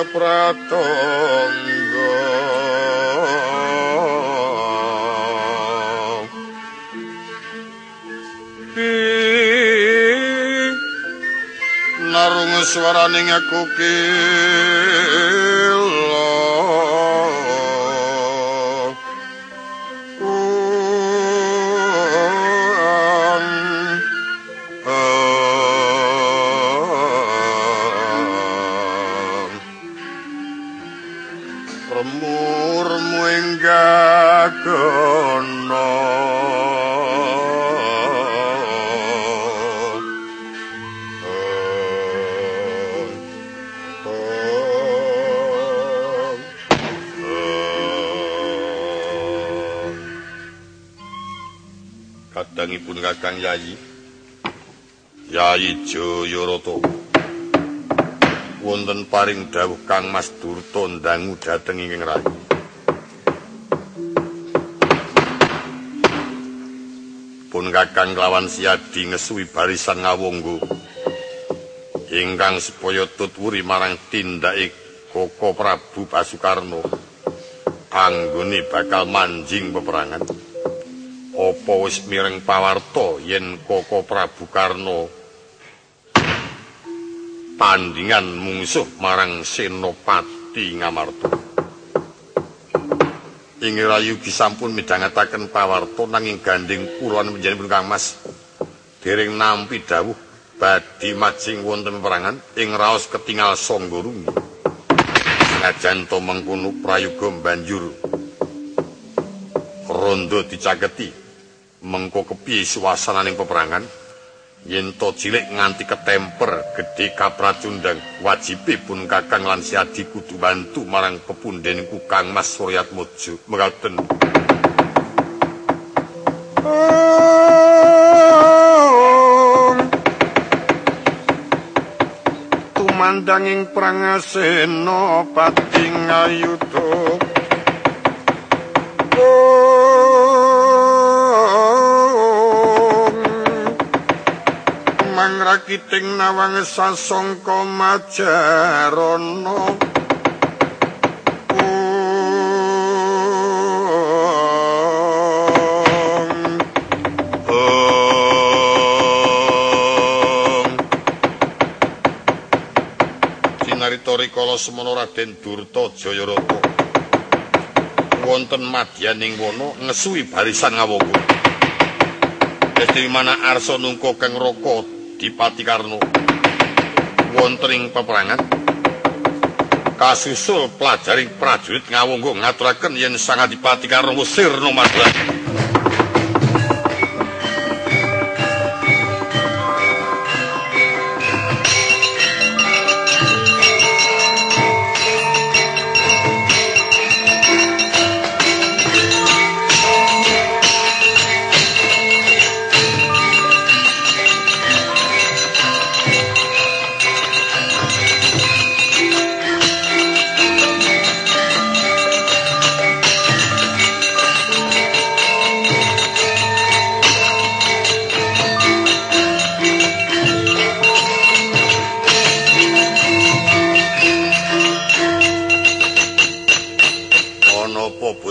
sunaring 0.00 0.08
iwang 0.08 0.08
pratangga 0.12 1.50
swaraning 12.70 13.28
aku 13.34 13.66
tumandangipun 13.74 15.09
Ndangu 61.00 61.32
dhateng 61.40 61.80
ing 61.80 62.04
rayi. 62.04 62.28
Pun 67.48 67.66
Kakang 67.72 68.12
lawan 68.14 68.52
Siadi 68.52 69.08
ngesui 69.08 69.48
barisan 69.48 70.04
ngawonggo. 70.04 70.60
Ingkang 72.12 72.60
supaya 72.60 73.08
tutwuri 73.08 73.64
marang 73.64 73.96
tindake 74.12 74.76
Koko 75.08 75.56
Prabu 75.56 76.04
Basukarno. 76.04 76.84
Anggone 77.90 78.60
bakal 78.68 79.08
manjing 79.08 79.72
peperangan. 79.72 80.50
apa 81.40 81.72
wis 81.80 82.04
mireng 82.04 82.44
pawarta 82.44 83.16
yen 83.24 83.56
Koko 83.64 84.04
Prabu 84.04 84.44
Karno 84.52 85.08
tandingan 87.56 88.36
mungsuh 88.36 88.84
marang 89.00 89.40
Senopati 89.40 90.39
Ngamarta. 90.76 91.28
Ing 93.60 93.76
rayu 93.76 94.16
sampun 94.24 94.72
midhangetaken 94.76 95.48
pawarta 95.52 96.04
nanging 96.08 96.40
gandeng 96.40 96.84
kula 97.00 97.24
panjenengan 97.24 97.68
Kang 97.68 97.86
Mas 97.88 98.16
dereng 99.00 99.36
nampi 99.36 99.80
dawuh 99.84 100.16
badhe 100.60 101.16
majing 101.16 101.64
wonten 101.64 102.00
perangan 102.04 102.36
ing 102.56 102.76
raos 102.76 103.08
ketingal 103.08 103.56
Sanggurung. 103.56 104.28
Senajan 105.60 106.08
to 106.08 106.20
mengkono 106.24 106.72
prayoga 106.80 107.28
banjur 107.40 107.92
rondo 109.90 110.40
dicaketi 110.48 111.12
mengko 111.84 112.24
kepiye 112.24 112.64
suasananing 112.64 113.36
peperangan 113.36 113.84
yen 114.68 114.92
to 115.00 115.16
cilik 115.16 115.48
nganti 115.56 115.88
ketemper 115.88 116.76
gedhe 116.76 117.16
kapracundang 117.16 117.96
wajibe 118.20 118.76
pun 118.84 119.08
kakang 119.08 119.48
lan 119.48 119.64
siadi 119.64 120.04
kudu 120.04 120.36
bantu 120.36 120.84
marang 120.84 121.16
pepunden 121.24 121.88
kang 122.04 122.28
Mas 122.36 122.52
Suryat 122.52 122.92
Mojo. 122.92 123.40
Mengaten 123.48 123.96
tumandanging 132.76 133.72
prangasena 133.72 135.24
pating 135.32 135.96
ayuda 136.04 137.29
mangrakiting 145.50 146.14
nawang 146.14 146.62
sasongko 146.62 147.66
majarono 147.66 148.14
Sinarita 163.66 164.14
rikala 164.14 164.54
semono 164.54 164.94
Raden 164.94 165.34
Durta 165.42 165.90
Jayarata. 165.98 166.62
Wonten 168.22 168.62
madyaning 168.70 169.34
wono 169.34 169.74
ngesui 169.82 170.30
barisan 170.30 170.78
ngawogo 170.78 171.10
Dadi 172.78 173.10
mana 173.10 173.34
arsa 173.50 173.82
nungko 173.82 174.14
kang 174.14 174.38
roko 174.38 174.99
Dipati 175.20 175.60
Karno. 175.60 176.00
Wonten 177.36 177.76
ing 177.76 177.92
peperangan. 177.92 178.40
Kasusul 180.00 180.72
pelajari 180.80 181.28
prajurit 181.36 181.84
ngawunggo 181.92 182.40
ngaturaken 182.40 182.96
yen 182.96 183.20
sang 183.20 183.44
Adipati 183.44 183.84
Karno 183.84 184.16
sirna 184.24 184.72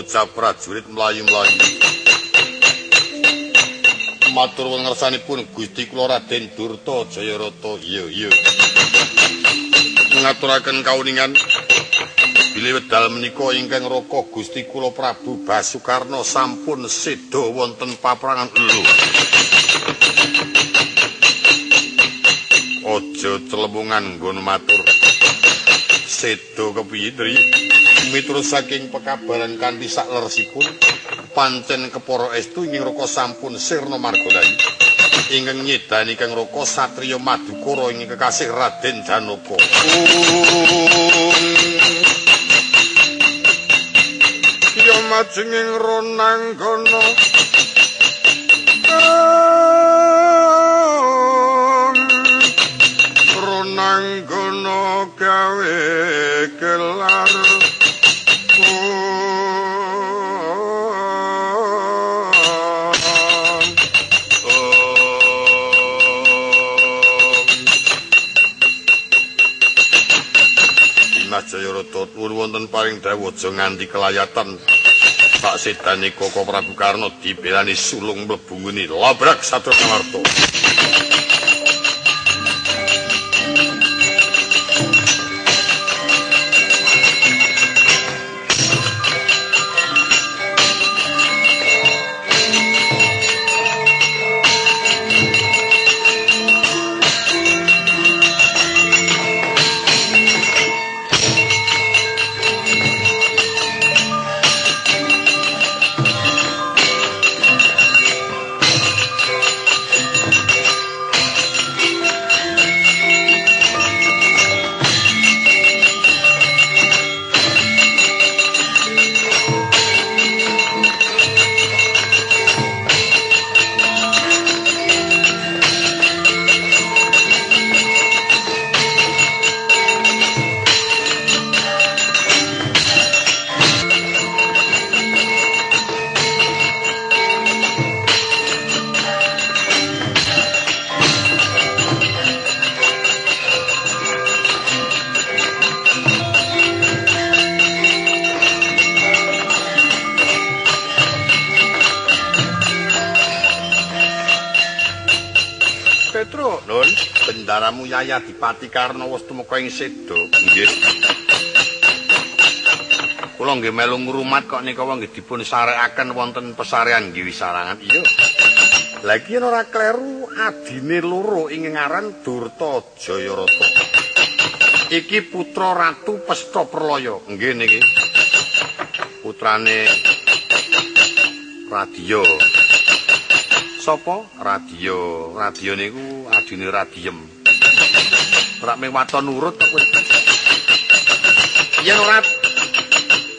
madra 0.09 0.25
prajurit 0.25 0.89
mlayu-mlayu. 0.89 1.61
Matur 4.33 4.73
ngersanipun 4.81 5.45
Gusti 5.53 5.85
kula 5.85 6.17
Raden 6.17 6.49
Durta 6.57 7.05
Jayarata. 7.13 7.77
Iya, 7.77 8.09
iya. 8.09 8.31
Ngaturaken 10.09 10.81
kauningan 10.81 11.37
bilih 12.57 12.81
wedal 12.81 13.13
menika 13.13 13.53
ingkang 13.53 13.85
raka 13.85 14.25
Gusti 14.33 14.65
kula 14.65 14.89
Prabu 14.97 15.45
Basukarno 15.45 16.25
sampun 16.25 16.89
seda 16.89 17.45
wonten 17.45 17.93
paperangan 18.01 18.49
lho. 18.49 18.81
Aja 22.81 23.31
celembungan 23.45 24.17
nggon 24.17 24.41
matur. 24.41 24.81
Seda 26.09 26.73
kepiye, 26.73 27.13
Dri? 27.13 27.78
Miturut 28.11 28.47
saking 28.47 28.87
pekabaran 28.87 29.59
kanthi 29.59 29.91
sakleresipun 29.91 30.65
pancen 31.35 31.91
kepara 31.91 32.33
estu 32.39 32.63
ing 32.65 32.79
raka 32.79 33.05
sampun 33.05 33.59
sirna 33.59 33.99
margolayi 33.99 34.55
ingkang 35.29 35.61
nyedani 35.61 36.17
kang 36.17 36.33
raka 36.33 36.63
satriya 36.65 37.21
madukara 37.21 37.93
ing 37.93 38.07
kekasih 38.09 38.49
Raden 38.49 39.05
Janaka 39.05 39.57
Ya 44.79 44.97
majenging 45.11 45.71
ronanggana 45.77 47.03
ronanggana 53.37 54.79
gawe 55.13 55.77
kelar 56.57 57.28
wonten 72.59 72.75
paring 72.75 72.99
dawuh 72.99 73.31
aja 73.31 73.47
nganti 73.55 73.87
kelayatan. 73.87 74.59
Pak 75.39 75.55
Sedani 75.55 76.11
Koko 76.11 76.43
Prabu 76.43 76.75
Karno 76.75 77.07
dibelani 77.23 77.71
sulung 77.71 78.27
mlebu 78.27 78.59
ngene. 78.59 78.91
Labrak 78.91 79.39
satu 79.39 79.71
kamarta 79.71 80.19
Karna 158.69 159.05
wis 159.09 159.25
tumeka 159.25 159.57
ing 159.57 159.73
Sedo. 159.73 160.15
Nggih. 160.15 160.69
Kula 163.35 163.55
nggih 163.57 163.73
melu 163.73 163.97
ngrumat 163.97 164.45
kok 164.45 164.61
nika 164.61 164.85
nggih 164.85 165.11
dipun 165.11 165.41
sarekaken 165.43 166.13
wonten 166.13 166.53
pesarean 166.53 167.09
nggih 167.09 167.25
wisarangan. 167.25 167.77
Iya. 167.81 168.01
Lah 168.99 169.15
iki 169.15 169.39
ora 169.39 169.63
kleru 169.63 170.27
adine 170.27 170.99
loro 170.99 171.47
ing 171.47 171.71
ngaran 171.71 172.19
Durta 172.19 172.83
Jayarata. 172.99 173.67
Iki 174.89 175.29
putra 175.29 175.71
Ratu 175.71 176.19
Pesta 176.25 176.65
Pralaya. 176.65 177.15
Nggih 177.29 177.53
niki. 177.55 177.79
Putrane 179.23 179.87
Radio. 181.69 182.25
Sopo? 183.77 184.25
Radio. 184.41 185.29
Radio 185.37 185.77
niku 185.77 186.25
adine 186.33 186.67
Radiem. 186.73 187.28
Ora 188.69 188.77
mung 188.77 188.93
waton 188.93 189.25
nurut 189.25 189.57
kok. 189.57 189.81
Yen 191.81 191.97
ora 191.97 192.21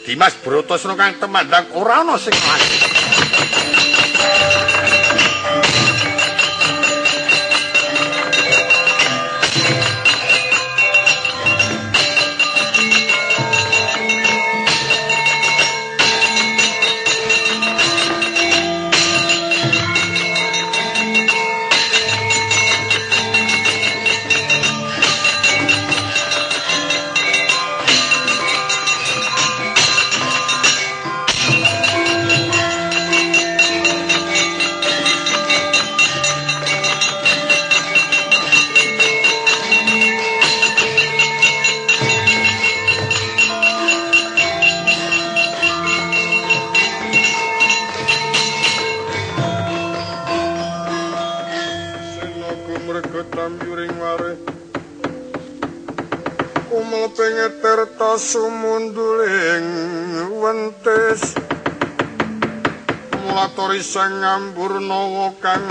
Dimas 0.03 0.35
Brotosno 0.43 0.99
kang 0.99 1.23
temandang 1.23 1.71
ora 1.71 2.03
ana 2.03 2.19
sing 2.19 2.35
mati. 2.35 2.80
Sang 64.01 64.17
ngambur 64.17 64.81
kang 65.37 65.61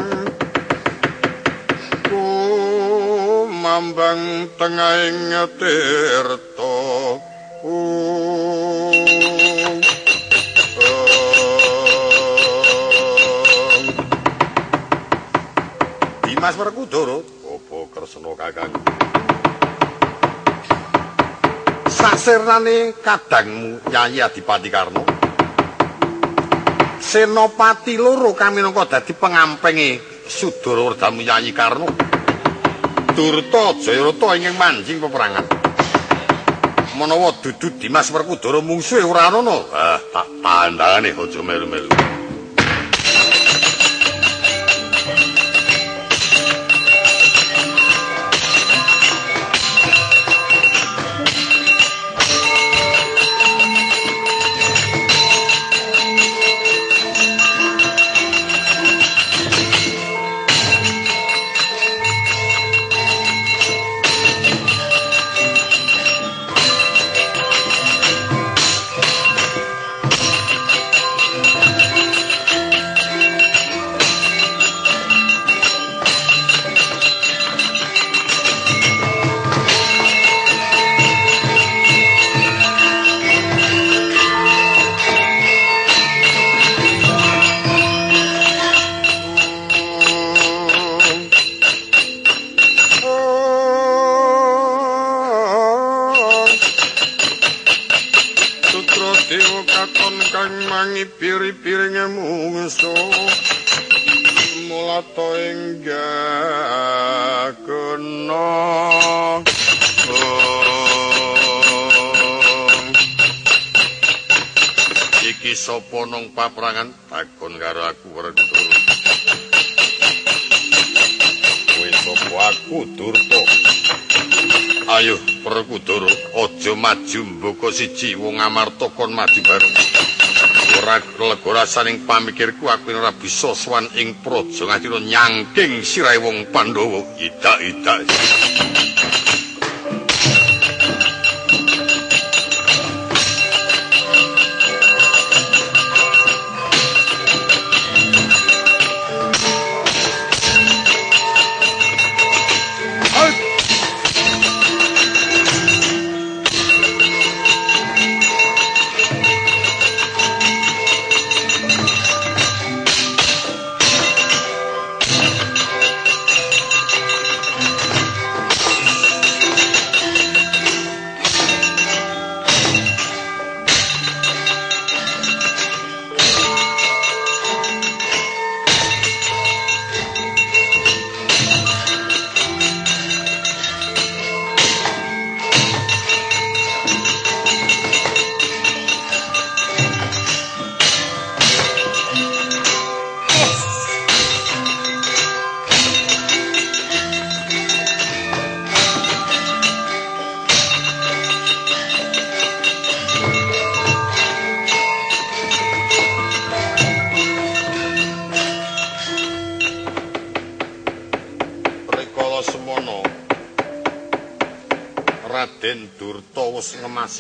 mambang 3.59 4.47
tengahing 4.55 5.35
tirta 5.59 6.79
Dimas 16.23 16.55
Werkudara. 16.55 17.19
Apa 17.51 17.79
kresna 17.91 18.31
kakang? 18.39 18.71
Sasirnane 21.91 22.95
kadangmu 23.03 23.91
Nyai 23.91 24.23
Adipati 24.23 24.71
Karno 24.71 25.10
Senopati 27.11 27.99
loro 27.99 28.39
kami 28.39 28.63
nangka 28.63 28.87
dadi 28.87 29.11
pengampenge 29.19 29.99
Sudara 30.31 30.79
Werdamu 30.87 31.27
Nyai 31.27 31.51
Karno. 31.51 31.91
Durta 33.19 33.75
Jayarata 33.83 34.39
ingkang 34.39 34.55
manjing 34.55 35.03
peperangan. 35.03 35.43
Menawa 36.95 37.35
dudu 37.43 37.75
Dimas 37.83 38.15
Werkudara 38.15 38.63
mungsuhe 38.63 39.03
ora 39.03 39.27
ana 39.27 39.43
ah 39.75 39.99
tak 40.15 40.31
tandhane 40.39 41.11
aja 41.11 41.41
melu-melu 41.43 41.90
siji 127.73 128.13
wong 128.13 128.37
amarta 128.45 128.93
kon 128.93 129.17
maju 129.17 129.41
bareng. 129.41 129.77
Ora 130.81 131.01
lega 131.01 131.51
rasaning 131.65 132.05
pamikirku 132.05 132.69
aku 132.69 132.93
ora 132.93 133.13
bisa 133.17 133.57
sowan 133.57 133.89
ing 133.97 134.21
praja 134.21 134.69
ngadira 134.69 135.01
nyangking 135.01 135.81
sirahe 135.81 136.21
wong 136.21 136.53
pandhawa. 136.53 137.01
Idak-idak 137.17 138.05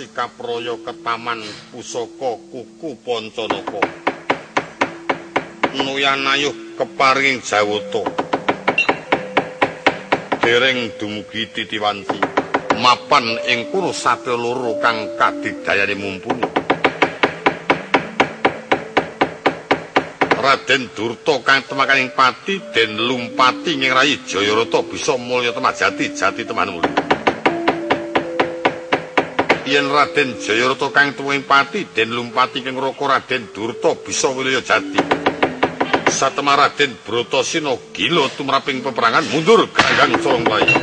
kapraya 0.08 0.80
ketaman 0.80 1.44
pusaka 1.68 2.40
kuku 2.48 2.96
Pancanaka. 3.04 3.80
Nuyan 5.76 6.24
ayuh 6.24 6.80
keparing 6.80 7.44
jawata. 7.44 8.08
Dereng 10.40 10.96
dumugi 10.96 11.52
titiwanti 11.52 12.16
mapan 12.80 13.36
ing 13.44 13.68
kono 13.68 13.92
satya 13.92 14.32
loro 14.32 14.80
kang 14.80 15.20
kadigdayane 15.20 15.94
mumpuni. 16.00 16.48
Raden 20.40 20.88
Durta 20.96 21.36
kang 21.44 21.60
temakaning 21.68 22.16
pati 22.16 22.56
den 22.72 22.96
lumpati 22.96 23.76
ing 23.76 23.92
rayi 23.92 24.24
Jayarata 24.24 24.80
bisa 24.88 25.20
mulya 25.20 25.52
temajati 25.52 26.16
jati 26.16 26.48
teman 26.48 26.72
mulya. 26.72 26.99
Yen 29.70 29.86
Raden 29.86 30.34
Jayarata 30.42 30.90
kang 30.90 31.14
tuwing 31.14 31.46
pati 31.46 31.86
den 31.94 32.10
lumpati 32.10 32.58
kang 32.66 32.74
raka 32.74 33.06
Raden 33.06 33.54
Durta 33.54 33.94
bisa 33.94 34.26
wilaya 34.34 34.58
jati. 34.58 34.98
Satemah 36.10 36.58
Raden 36.58 36.98
Bratasena 37.06 37.78
gila 37.94 38.26
tumraping 38.34 38.82
peperangan 38.82 39.30
mundur 39.30 39.70
ganggang 39.70 40.18
corong 40.18 40.42
bayi. 40.42 40.74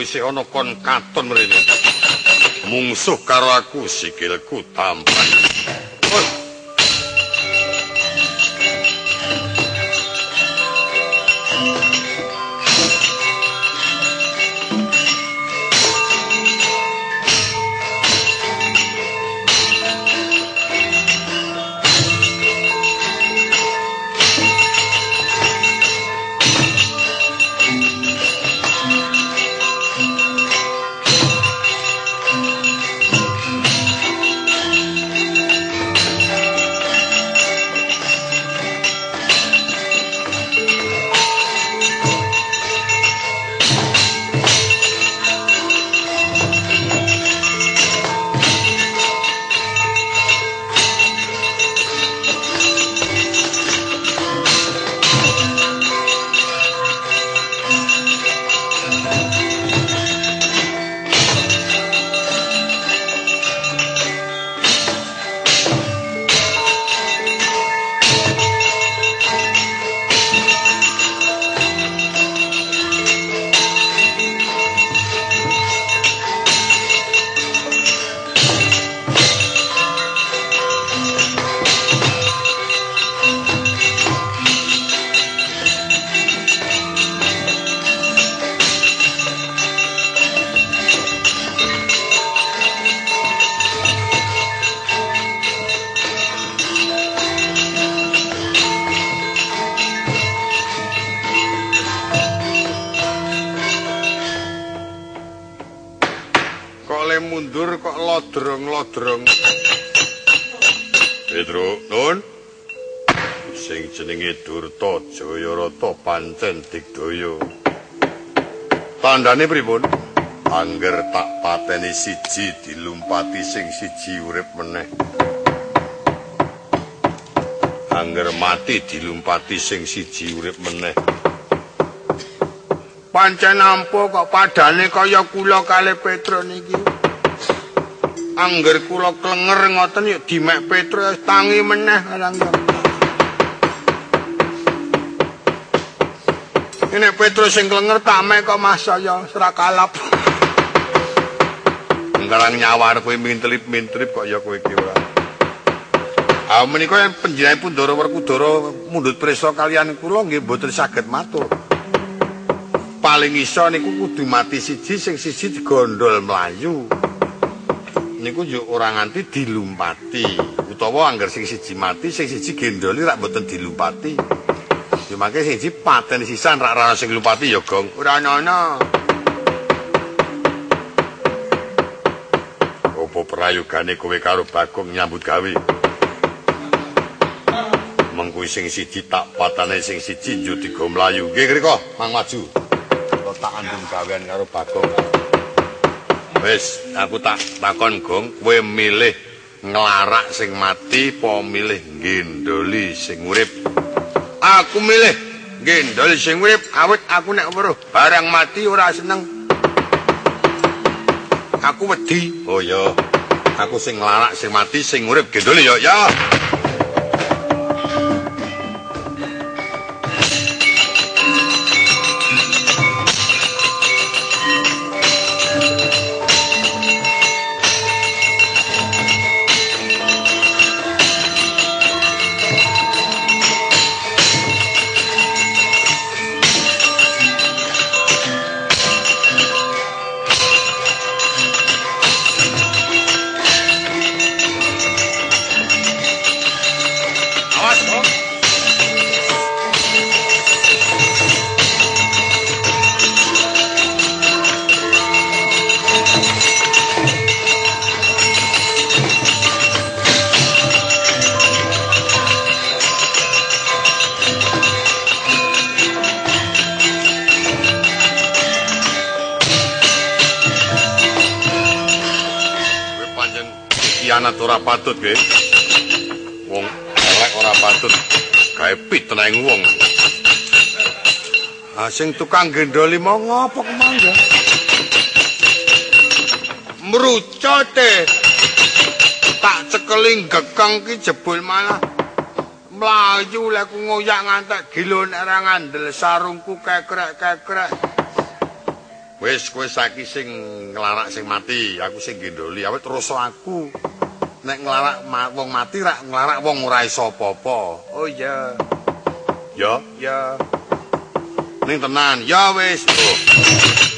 Isih 0.00 0.24
ana 0.28 0.44
kon 0.44 0.76
katon 0.82 1.28
mrene 1.28 1.60
mungsuh 2.72 3.20
karo 3.28 3.48
aku 3.60 3.84
sikilku 3.88 4.64
tampan 4.76 5.28
Tandane 119.30 119.46
pripun? 119.46 119.78
Angger 120.50 121.06
tak 121.14 121.28
pateni 121.38 121.94
siji 121.94 122.50
dilumpati 122.66 123.38
sing 123.46 123.70
siji 123.70 124.18
urip 124.26 124.50
meneh. 124.58 124.90
Angger 127.94 128.34
mati 128.34 128.82
dilumpati 128.82 129.54
sing 129.54 129.86
siji 129.86 130.34
urip 130.34 130.58
meneh. 130.58 130.98
Pancen 133.14 133.62
ampuh 133.62 134.10
kok 134.10 134.34
padane 134.34 134.90
kaya 134.90 135.22
kula 135.22 135.62
kali 135.62 135.94
Petro 135.94 136.42
niki. 136.42 136.74
angger 138.34 138.82
kula 138.90 139.14
klenger 139.14 139.60
ngoten 139.78 140.10
ya 140.10 140.18
dimek 140.26 140.66
Petrus 140.66 141.22
tangi 141.22 141.62
meneh 141.62 142.02
langgeng. 142.18 142.69
Ini 146.90 147.14
Petrus 147.14 147.54
sing 147.54 147.70
klenger 147.70 148.02
tamek 148.02 148.42
kok 148.42 148.58
Mas 148.58 148.82
saya 148.82 149.22
serak 149.30 149.54
kalap. 149.54 149.94
Nggarang 152.18 152.58
nyawar 152.58 152.98
kowe 152.98 153.14
mintelip-mintelip 153.14 154.10
kok 154.10 154.26
ya 154.26 154.42
kowe 154.42 154.58
iki 154.58 154.74
ora. 154.74 154.94
Ah 156.50 156.66
menika 156.66 156.98
yen 156.98 157.14
panjenengan 157.14 157.62
Pundara 157.62 157.94
Werkudara 157.94 158.74
mundhut 158.90 159.22
prisa 159.22 159.54
kalian 159.54 159.94
kula 160.02 160.26
nggih 160.26 160.42
mboten 160.42 160.74
saged 160.74 161.06
matur. 161.06 161.46
Paling 162.98 163.38
iso 163.38 163.70
niku 163.70 163.94
kudu 163.94 164.26
mati 164.26 164.58
siji 164.58 164.98
sing 164.98 165.14
siji 165.14 165.62
digondol 165.62 166.18
mlayu. 166.26 166.90
niku 168.20 168.44
yo 168.44 168.68
ora 168.68 168.92
nganti 168.92 169.32
dilumpati 169.32 170.24
utawa 170.68 171.08
anggar 171.08 171.32
sing 171.32 171.48
siji 171.48 171.72
mati 171.72 172.12
sing 172.12 172.28
siji 172.28 172.52
gendoli 172.52 173.00
rak 173.00 173.16
mboten 173.16 173.48
dilumpati 173.48 174.12
yo 175.10 175.18
mangke 175.18 175.42
sing 175.42 175.58
siji 175.58 175.74
paten 175.74 176.22
sisan 176.22 176.62
rak 176.62 176.70
ora 176.78 176.94
sing 176.94 177.10
lumpati 177.10 177.50
yo 177.50 177.66
gong. 177.66 177.98
Ora 177.98 178.22
ana 178.22 178.78
opo 182.94 183.26
prayogane 183.26 183.98
kowe 183.98 184.14
karo 184.22 184.46
Bagong 184.46 184.94
nyambut 184.94 185.18
gawe? 185.26 185.50
Mengkuwi 188.14 188.46
sing 188.46 188.70
siji 188.70 189.10
tak 189.10 189.34
patane 189.34 189.82
sing 189.82 189.98
siji 189.98 190.46
yo 190.46 190.54
digo 190.54 190.86
mlayu. 190.86 191.26
Nggih 191.34 191.58
kriko 191.58 191.74
mang 191.98 192.14
maju. 192.14 192.46
Tak 193.40 193.52
andung 193.58 193.84
gawean 193.90 194.22
karo 194.30 194.46
Bagong? 194.46 194.86
Wis, 196.40 196.86
aku 196.94 197.18
tak 197.18 197.36
takon 197.58 197.98
Gong, 197.98 198.38
kowe 198.38 198.56
milih 198.62 199.12
nglarak 199.66 200.30
sing 200.30 200.54
mati 200.54 201.12
apa 201.18 201.44
milih 201.44 202.00
gendoli 202.00 202.96
sing 202.96 203.28
urip 203.28 203.59
aku 204.58 204.82
milih. 204.82 205.14
Gendoli 205.60 206.16
sing 206.16 206.40
urip 206.40 206.58
awit 206.74 207.04
aku 207.06 207.36
nek 207.36 207.52
weruh. 207.54 207.76
Barang 207.94 208.26
mati 208.32 208.64
ora 208.66 208.90
seneng. 208.90 209.22
Aku 211.60 211.84
wedi. 211.86 212.48
Oh 212.48 212.58
ya 212.64 212.96
aku 213.60 213.76
sing 213.76 214.00
nglarak 214.00 214.32
sing 214.32 214.48
mati 214.48 214.80
sing 214.80 215.04
urip 215.04 215.28
gendoli 215.28 215.68
ya 215.68 215.76
ya 215.76 216.08
kianat 274.10 274.42
ora 274.42 274.58
patut 274.58 274.98
ge. 274.98 275.14
Wong 276.50 276.66
elek 276.98 277.32
ora 277.38 277.54
patut 277.62 277.94
gawe 278.58 278.74
pitneng 278.90 279.46
wong. 279.46 279.62
Ah 281.78 281.86
sing 281.94 282.10
tukang 282.18 282.50
gendoli 282.50 282.98
mau 282.98 283.22
ngopo 283.22 283.62
kemangga? 283.62 284.10
Mrucote. 286.90 287.92
Tak 289.38 289.70
cekeling 289.70 290.26
gekeng 290.26 290.82
ki 290.82 290.98
jebul 290.98 291.38
malah 291.46 291.78
mlayu 292.74 293.46
lek 293.54 293.70
ngoyak 293.70 294.26
ngantek 294.26 294.74
gilon 294.74 295.14
ora 295.14 295.38
ngandel 295.38 295.94
sarungku 295.94 296.58
kekrek-kekrek. 296.58 297.70
Wis 299.22 299.54
kowe 299.54 299.70
saiki 299.70 300.02
sing 300.02 300.26
nglarak 300.74 301.14
sing 301.14 301.30
mati, 301.30 301.78
aku 301.78 302.02
sing 302.02 302.18
gendoli, 302.18 302.66
awet 302.66 302.82
terus 302.82 303.12
aku. 303.14 303.70
Nek 304.40 304.58
nglarak 304.64 305.04
wong 305.36 305.48
mati 305.52 305.84
rak 305.84 306.00
nglarak 306.08 306.40
wong 306.40 306.64
ora 306.64 306.80
iso 306.84 307.12
apa-apa. 307.12 307.58
Oh 307.92 308.08
iya. 308.08 308.56
Ya, 309.52 309.76
ya. 310.00 310.40
Ning 311.68 311.76
tenan, 311.76 312.24
ya 312.24 312.56
wis. 312.56 312.88
Oh. 312.88 313.89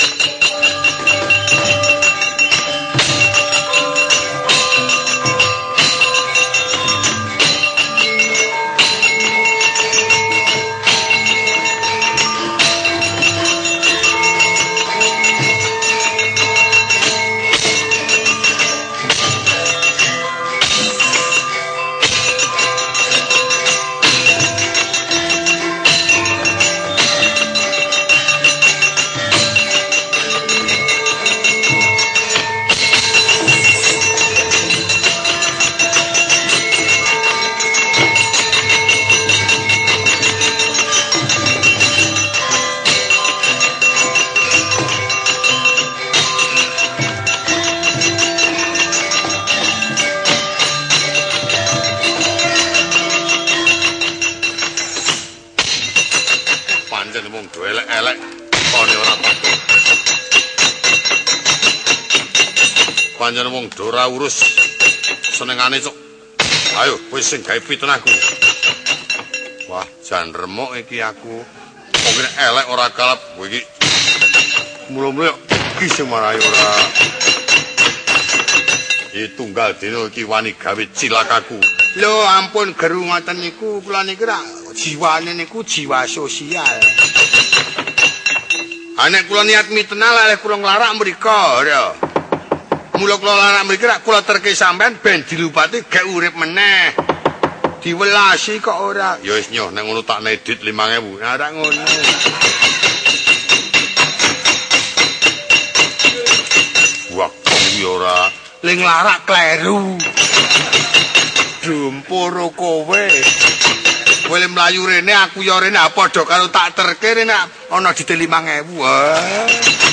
Pancen 63.23 63.55
wong 63.55 63.70
dora 63.70 64.11
urus 64.11 64.43
senengane 65.31 65.79
cuk. 65.79 65.95
Ayo 66.83 66.99
wis 67.14 67.31
sing 67.31 67.47
gawe 67.47 67.62
pitenahku. 67.62 68.11
Wah, 69.70 69.87
jan 70.03 70.35
remuk 70.35 70.75
iki 70.75 70.99
aku. 70.99 71.31
Wong 72.03 72.16
elek 72.18 72.66
ora 72.66 72.91
kalap 72.91 73.23
kowe 73.39 73.47
iki. 73.47 73.62
Mula-mula 74.91 75.31
iki 75.79 75.87
sing 75.87 76.11
marai 76.11 76.35
ora. 76.35 76.66
Iki 79.14 79.39
tunggal 79.39 79.79
dina 79.79 80.03
iki 80.11 80.27
wani 80.27 80.59
gawe 80.59 80.83
cilakaku. 80.91 81.62
Lho 82.03 82.27
ampun 82.27 82.75
geru 82.75 83.07
ngoten 83.07 83.39
niku 83.39 83.79
kula 83.87 84.03
niki 84.03 84.27
ra 84.27 84.43
jiwane 84.75 85.31
niku 85.39 85.62
jiwa 85.62 86.11
sosial. 86.11 86.83
Anek 88.99 89.31
kula 89.31 89.47
niat 89.47 89.70
mitenal 89.70 90.27
lek 90.27 90.43
kula 90.43 90.59
nglarak 90.59 90.91
mriko 90.99 91.62
ya. 91.62 92.11
Mula 92.99 93.16
kula 93.16 93.32
larang 93.32 93.64
mriki 93.68 93.86
rak 93.88 94.05
kula 94.05 94.20
terke 94.20 94.53
sampean 94.53 95.01
ben 95.01 95.24
dilupati 95.24 95.84
gak 95.88 96.05
urip 96.12 96.34
meneh. 96.36 96.93
Diwelasi 97.82 98.62
kok 98.62 98.78
ora. 98.78 99.18
Ya 99.26 99.34
wis 99.34 99.51
nyoh 99.51 99.74
nek 99.74 99.82
ngono 99.82 100.07
tak 100.07 100.22
nedit 100.22 100.62
5000. 100.62 101.18
Nah 101.18 101.51
ngono. 101.51 101.84
Wah, 107.18 107.32
ora 107.82 108.30
ling 108.62 108.78
larak 108.78 109.26
kleru. 109.26 109.99
Dumpur 111.62 112.55
kowe. 112.55 113.05
Kowe 114.30 114.47
mlayu 114.47 114.86
rene 114.86 115.12
aku 115.18 115.43
ya 115.43 115.59
rene 115.59 115.82
padha 115.90 116.22
karo 116.22 116.47
tak 116.55 116.78
terke 116.78 117.18
rene 117.18 117.34
ana 117.74 117.90
di 117.90 118.07
5000. 118.07 118.78
Wah. 118.78 119.91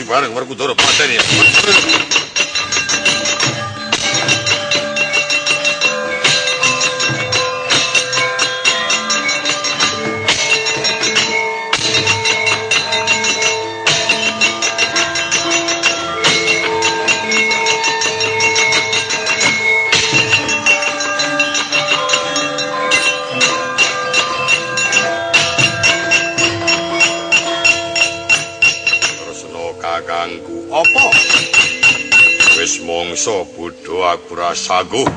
Chimbara, 0.00 0.24
agora 0.24 0.46
com 0.46 0.52
o 0.54 0.56
Doro, 0.56 0.74
bateria. 0.74 1.20
Mongso 33.00 33.48
budha 33.56 34.12
aku 34.12 34.36
rasaguh 34.36 35.08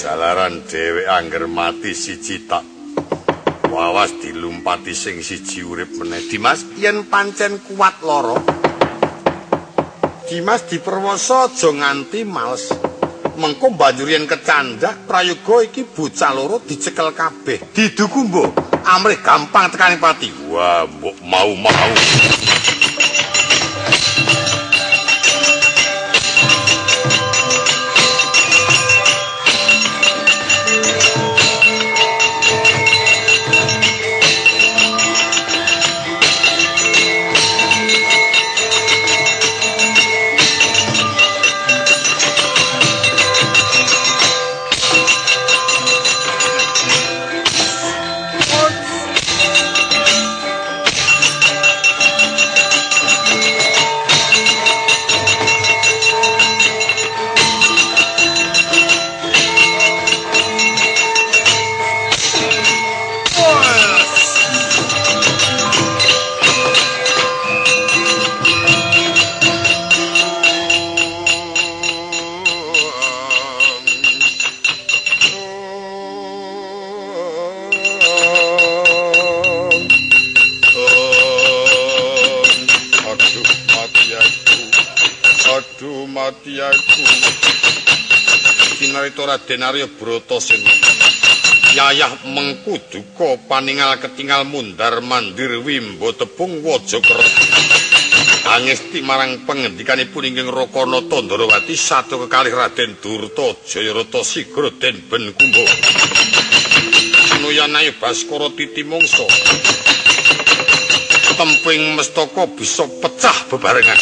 jalaran 0.00 0.64
dhewe 0.64 1.04
angger 1.04 1.44
mati 1.44 1.92
siji 1.92 2.48
tak 2.48 2.64
wawas 3.68 4.16
dilumpati 4.16 4.96
sing 4.96 5.20
siji 5.20 5.60
urip 5.60 5.92
meneh. 6.00 6.24
Dimas 6.32 6.64
yen 6.80 7.04
pancen 7.12 7.60
kuat 7.60 8.00
loro 8.00 8.40
Dimas 10.32 10.64
diperwasa 10.64 11.52
aja 11.52 11.68
nganti 11.68 12.24
males. 12.24 12.72
Mengko 13.36 13.76
banjur 13.76 14.08
yen 14.08 14.24
kecandak 14.24 15.04
prayoga 15.04 15.60
iki 15.60 15.84
bocah 15.84 16.32
loro 16.32 16.56
dicekel 16.64 17.12
kabeh. 17.12 17.68
Diduku 17.68 18.32
mbok. 18.32 18.80
Amrih 18.88 19.20
gampang 19.20 19.68
tekaning 19.68 20.00
pati 20.00 20.32
wah 20.48 20.88
mbok 20.88 21.20
mau 21.20 21.52
Raden 89.52 89.68
Arya 89.68 89.84
Bratasena. 89.84 90.72
Yayah 91.76 92.24
mengkuduka 92.24 93.36
paningal 93.44 94.00
ketingal 94.00 94.48
mundar 94.48 95.04
mandir 95.04 95.60
wimbo 95.60 96.08
tepung 96.16 96.64
wajagara. 96.64 97.28
Angesti 98.48 99.04
marang 99.04 99.44
pengendikanipun 99.44 100.24
inggih 100.24 100.48
Rakana 100.48 101.04
Tandrawati 101.04 101.76
satu 101.76 102.24
kekalih 102.24 102.56
Raden 102.56 102.96
Durta 102.96 103.52
Jayarata 103.68 104.24
Sigra 104.24 104.72
den 104.72 105.04
Ben 105.12 105.36
Kumba. 105.36 105.68
Nuyanayu 107.44 107.92
Baskara 108.00 108.48
Titi 108.56 108.88
Mangsa. 108.88 109.28
Temping 111.36 111.92
mestaka 111.92 112.48
bisa 112.56 112.88
pecah 112.88 113.36
bebarengan. 113.52 114.00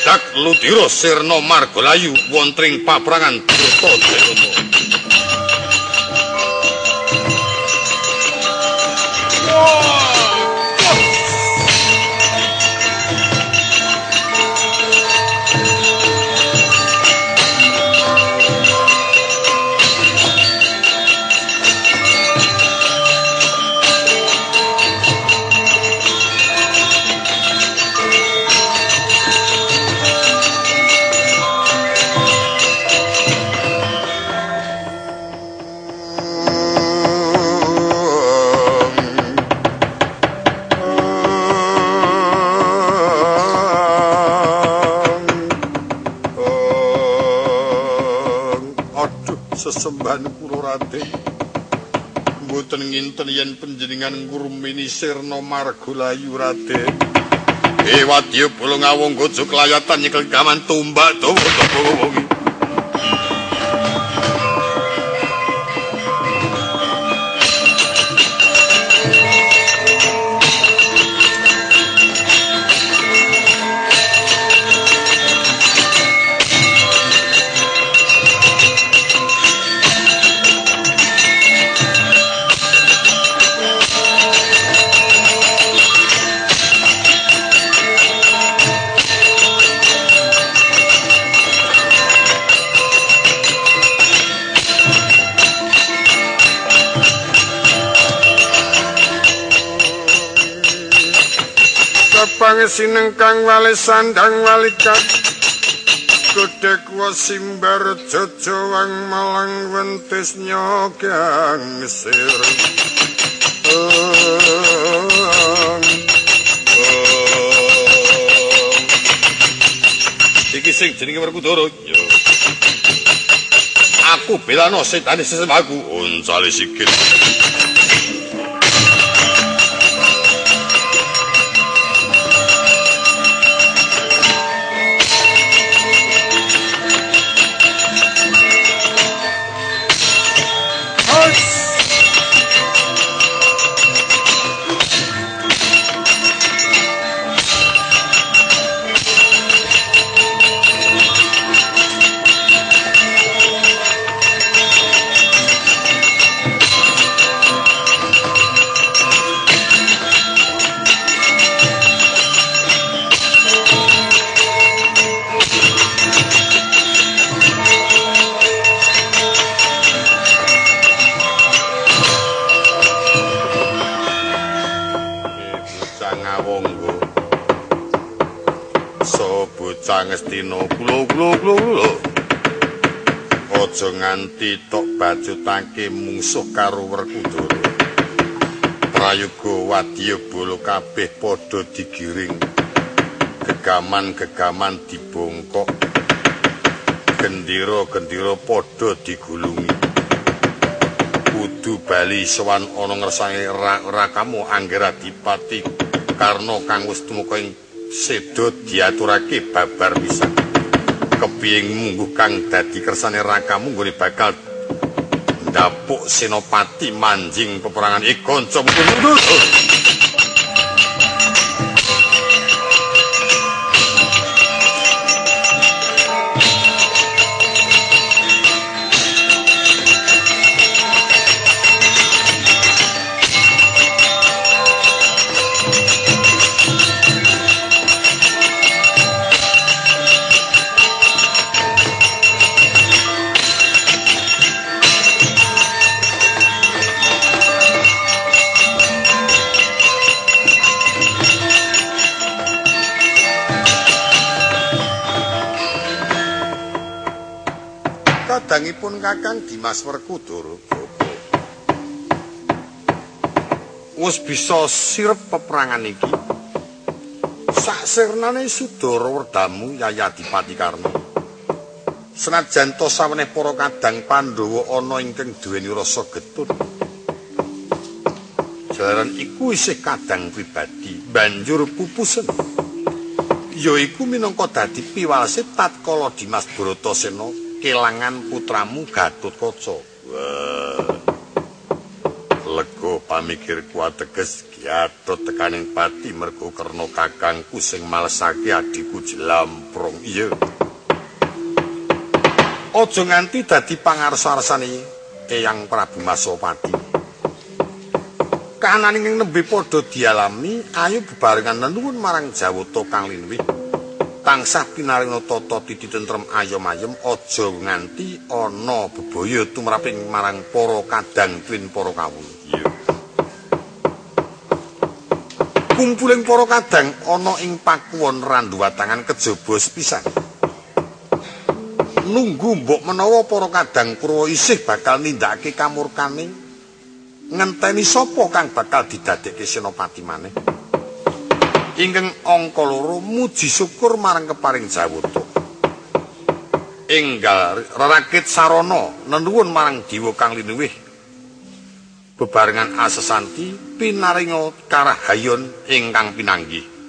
Dak 0.00 0.32
Ludira 0.32 0.88
Sirna 0.88 1.44
Margalayu 1.44 2.16
wontring 2.32 2.88
paprangan 2.88 3.36
Durta 3.44 3.90
Jayarata. 4.00 4.48
Sesembahan 50.10 50.26
kula. 50.42 50.74
Mboten 52.50 52.82
nginten 52.82 53.28
yen 53.30 53.54
panjenengan 53.54 54.14
ngurmini 54.26 54.90
Sirna 54.90 55.38
Margalayu 55.38 56.34
Raden. 56.34 56.94
Eh 57.86 58.02
wadya 58.04 58.50
bulung 58.58 58.82
awong 58.82 59.14
gojo 59.14 59.46
klayatan 59.46 60.02
nyekel 60.02 60.26
gaman 60.26 60.66
tumbak 60.66 61.16
dawa-dawa 61.22 62.29
sineng 102.70 103.18
kang 103.18 103.42
wali 103.42 103.74
sandang 103.74 104.46
walikat? 104.46 105.02
Gudek 106.30 106.86
wasimbar 106.94 107.98
jojo 108.06 108.58
wang 108.70 109.10
malang 109.10 109.74
wentis 109.74 110.38
nyogang 110.38 111.82
sir 111.90 112.38
Iki 120.54 120.70
sing 120.70 120.94
jenenge 120.94 121.18
Werkudara 121.26 121.66
Aku 124.14 124.38
belano 124.46 124.86
setane 124.86 125.26
sesemaku. 125.26 125.74
Uncale 125.74 126.54
sikit 126.54 126.86
nganti 184.20 184.68
tok 184.68 185.00
bajutake 185.00 185.88
mungsuh 185.88 186.52
karo 186.52 186.84
Werkudara. 186.92 187.56
Prayoga 188.92 189.54
wadya 189.64 190.20
bala 190.28 190.60
kabeh 190.60 191.08
padha 191.16 191.64
digiring. 191.64 192.36
Gegaman-gegaman 193.48 194.76
dibongkok. 194.84 195.72
Gendera-gendera 197.16 198.36
padha 198.36 198.92
digulungi. 199.00 199.72
Kudu 201.32 201.80
bali 201.88 202.28
sowan 202.28 202.68
ana 202.76 203.00
ngersane 203.00 203.48
rakamu 203.88 204.44
Anggara 204.52 204.92
Dipati 205.00 205.64
karena 206.20 206.60
kang 206.68 206.84
wis 206.84 207.08
tumeka 207.08 207.40
ing 207.40 207.56
sedo 207.88 208.52
diaturake 208.68 209.48
babar 209.48 209.96
pisan. 209.96 210.39
Kepiyeng 211.20 211.68
mungguh 211.68 212.16
kang 212.16 212.48
dadi 212.48 212.80
kersane 212.80 213.20
rakamu 213.20 213.76
nggone 213.76 213.92
bakal 213.92 214.32
ndapuk 215.52 216.08
senopati 216.08 216.96
manjing 216.96 217.60
peperangan. 217.60 218.00
Iki 218.00 218.24
kanca 218.24 218.64
Kakang 259.00 259.48
Dimas 259.48 259.80
Werkudara 259.88 260.60
wis 263.96 264.16
bisa 264.20 264.68
sirep 264.68 265.16
peperangan 265.32 265.88
iki 265.88 266.12
sak 267.48 267.88
sirnane 267.88 268.44
Sudara 268.44 269.08
Werdamu 269.08 269.72
Yaya 269.80 270.12
Dipati 270.12 270.52
Karna 270.52 270.92
Senajan 272.12 272.76
to 272.76 272.92
saweneh 272.92 273.32
para 273.32 273.56
kadang 273.56 274.04
Pandhawa 274.04 274.68
ana 274.76 275.00
ingkang 275.00 275.32
duweni 275.40 275.72
rasa 275.72 276.04
getun. 276.12 276.52
Jalaran 278.76 279.16
iku 279.16 279.56
isih 279.56 279.80
kadang 279.80 280.28
pribadi 280.28 281.00
banjur 281.00 281.64
pupusen. 281.64 282.28
Ya 283.56 283.72
iku 283.80 284.04
minangka 284.04 284.52
dadi 284.52 284.84
piwalase 284.84 285.48
tatkala 285.56 286.12
Dimas 286.12 286.44
Bratasena 286.52 287.49
kelangan 287.60 288.32
putramu 288.32 288.88
Gatotkaca. 288.88 289.76
Wah. 290.08 290.96
Lego 292.50 292.98
pamikir 293.04 293.62
kuateges 293.70 294.48
Gatot 294.60 295.24
tekaning 295.24 295.72
pati 295.72 296.12
mergo 296.12 296.52
karena 296.52 296.84
kakangku 296.90 297.62
sing 297.62 297.84
malesake 297.88 298.52
adiku 298.52 299.00
jelamprong. 299.00 300.00
Iya. 300.04 300.28
Aja 302.76 303.02
nganti 303.04 303.44
dadi 303.48 303.74
pangarsa-arsane 303.80 304.72
Eyang 305.30 305.64
Prabu 305.70 306.04
Masopati. 306.04 306.72
Kahanan 308.60 309.00
ing 309.00 309.16
nembe 309.16 309.40
padha 309.40 309.80
dialami, 309.80 310.60
ayo 310.76 311.00
bebarengan 311.00 311.56
nenuwun 311.56 311.96
marang 311.96 312.28
Jawata 312.28 312.84
kang 312.92 313.08
linwih. 313.08 313.40
Tangsah 314.20 314.68
pinaringa 314.76 315.24
tata 315.24 315.64
titi 315.64 315.88
tentrem 315.88 316.28
ayom-ayem 316.28 316.92
aja 316.92 317.46
nganti 317.48 318.28
ana 318.28 318.86
bebaya 318.92 319.48
tumraping 319.48 320.12
marang 320.12 320.44
para 320.52 320.80
kadang 320.84 321.40
twin 321.48 321.72
para 321.72 321.92
kawula. 321.96 322.32
Iya. 322.52 322.68
Kumpuling 325.72 326.22
para 326.28 326.44
kadang 326.44 326.92
ana 327.08 327.32
ing 327.40 327.56
pakuwon 327.64 328.20
randuwatangan 328.20 329.08
kejaba 329.08 329.56
sepisan. 329.56 330.04
nunggu 332.10 332.66
mbok 332.66 332.82
menawa 332.82 333.22
para 333.24 333.46
kadang 333.48 333.94
Kurawa 333.94 334.26
isih 334.26 334.66
bakal 334.66 334.98
nindakake 334.98 335.54
kamurkane 335.54 336.26
ngenteni 337.30 337.86
sapa 337.86 338.26
kang 338.34 338.50
bakal 338.50 338.90
didadekke 338.90 339.46
senopati 339.46 340.02
maneh 340.02 340.49
ingkang 341.80 342.12
angka 342.28 342.60
loro 342.60 343.00
muji 343.00 343.48
syukur 343.48 343.96
marang 343.96 344.28
keparing 344.28 344.68
jawata. 344.68 345.24
Enggal 346.90 347.64
rarakit 347.72 348.28
sarana 348.28 348.92
nenuwun 349.08 349.48
marang 349.48 349.80
dewa 349.88 350.12
kang 350.12 350.36
linuwih. 350.36 350.72
Bebarengan 352.20 352.76
asesanti 352.84 353.78
pinaringa 353.80 354.52
karahayon 354.68 355.48
ingkang 355.72 356.12
pinanggih 356.12 356.79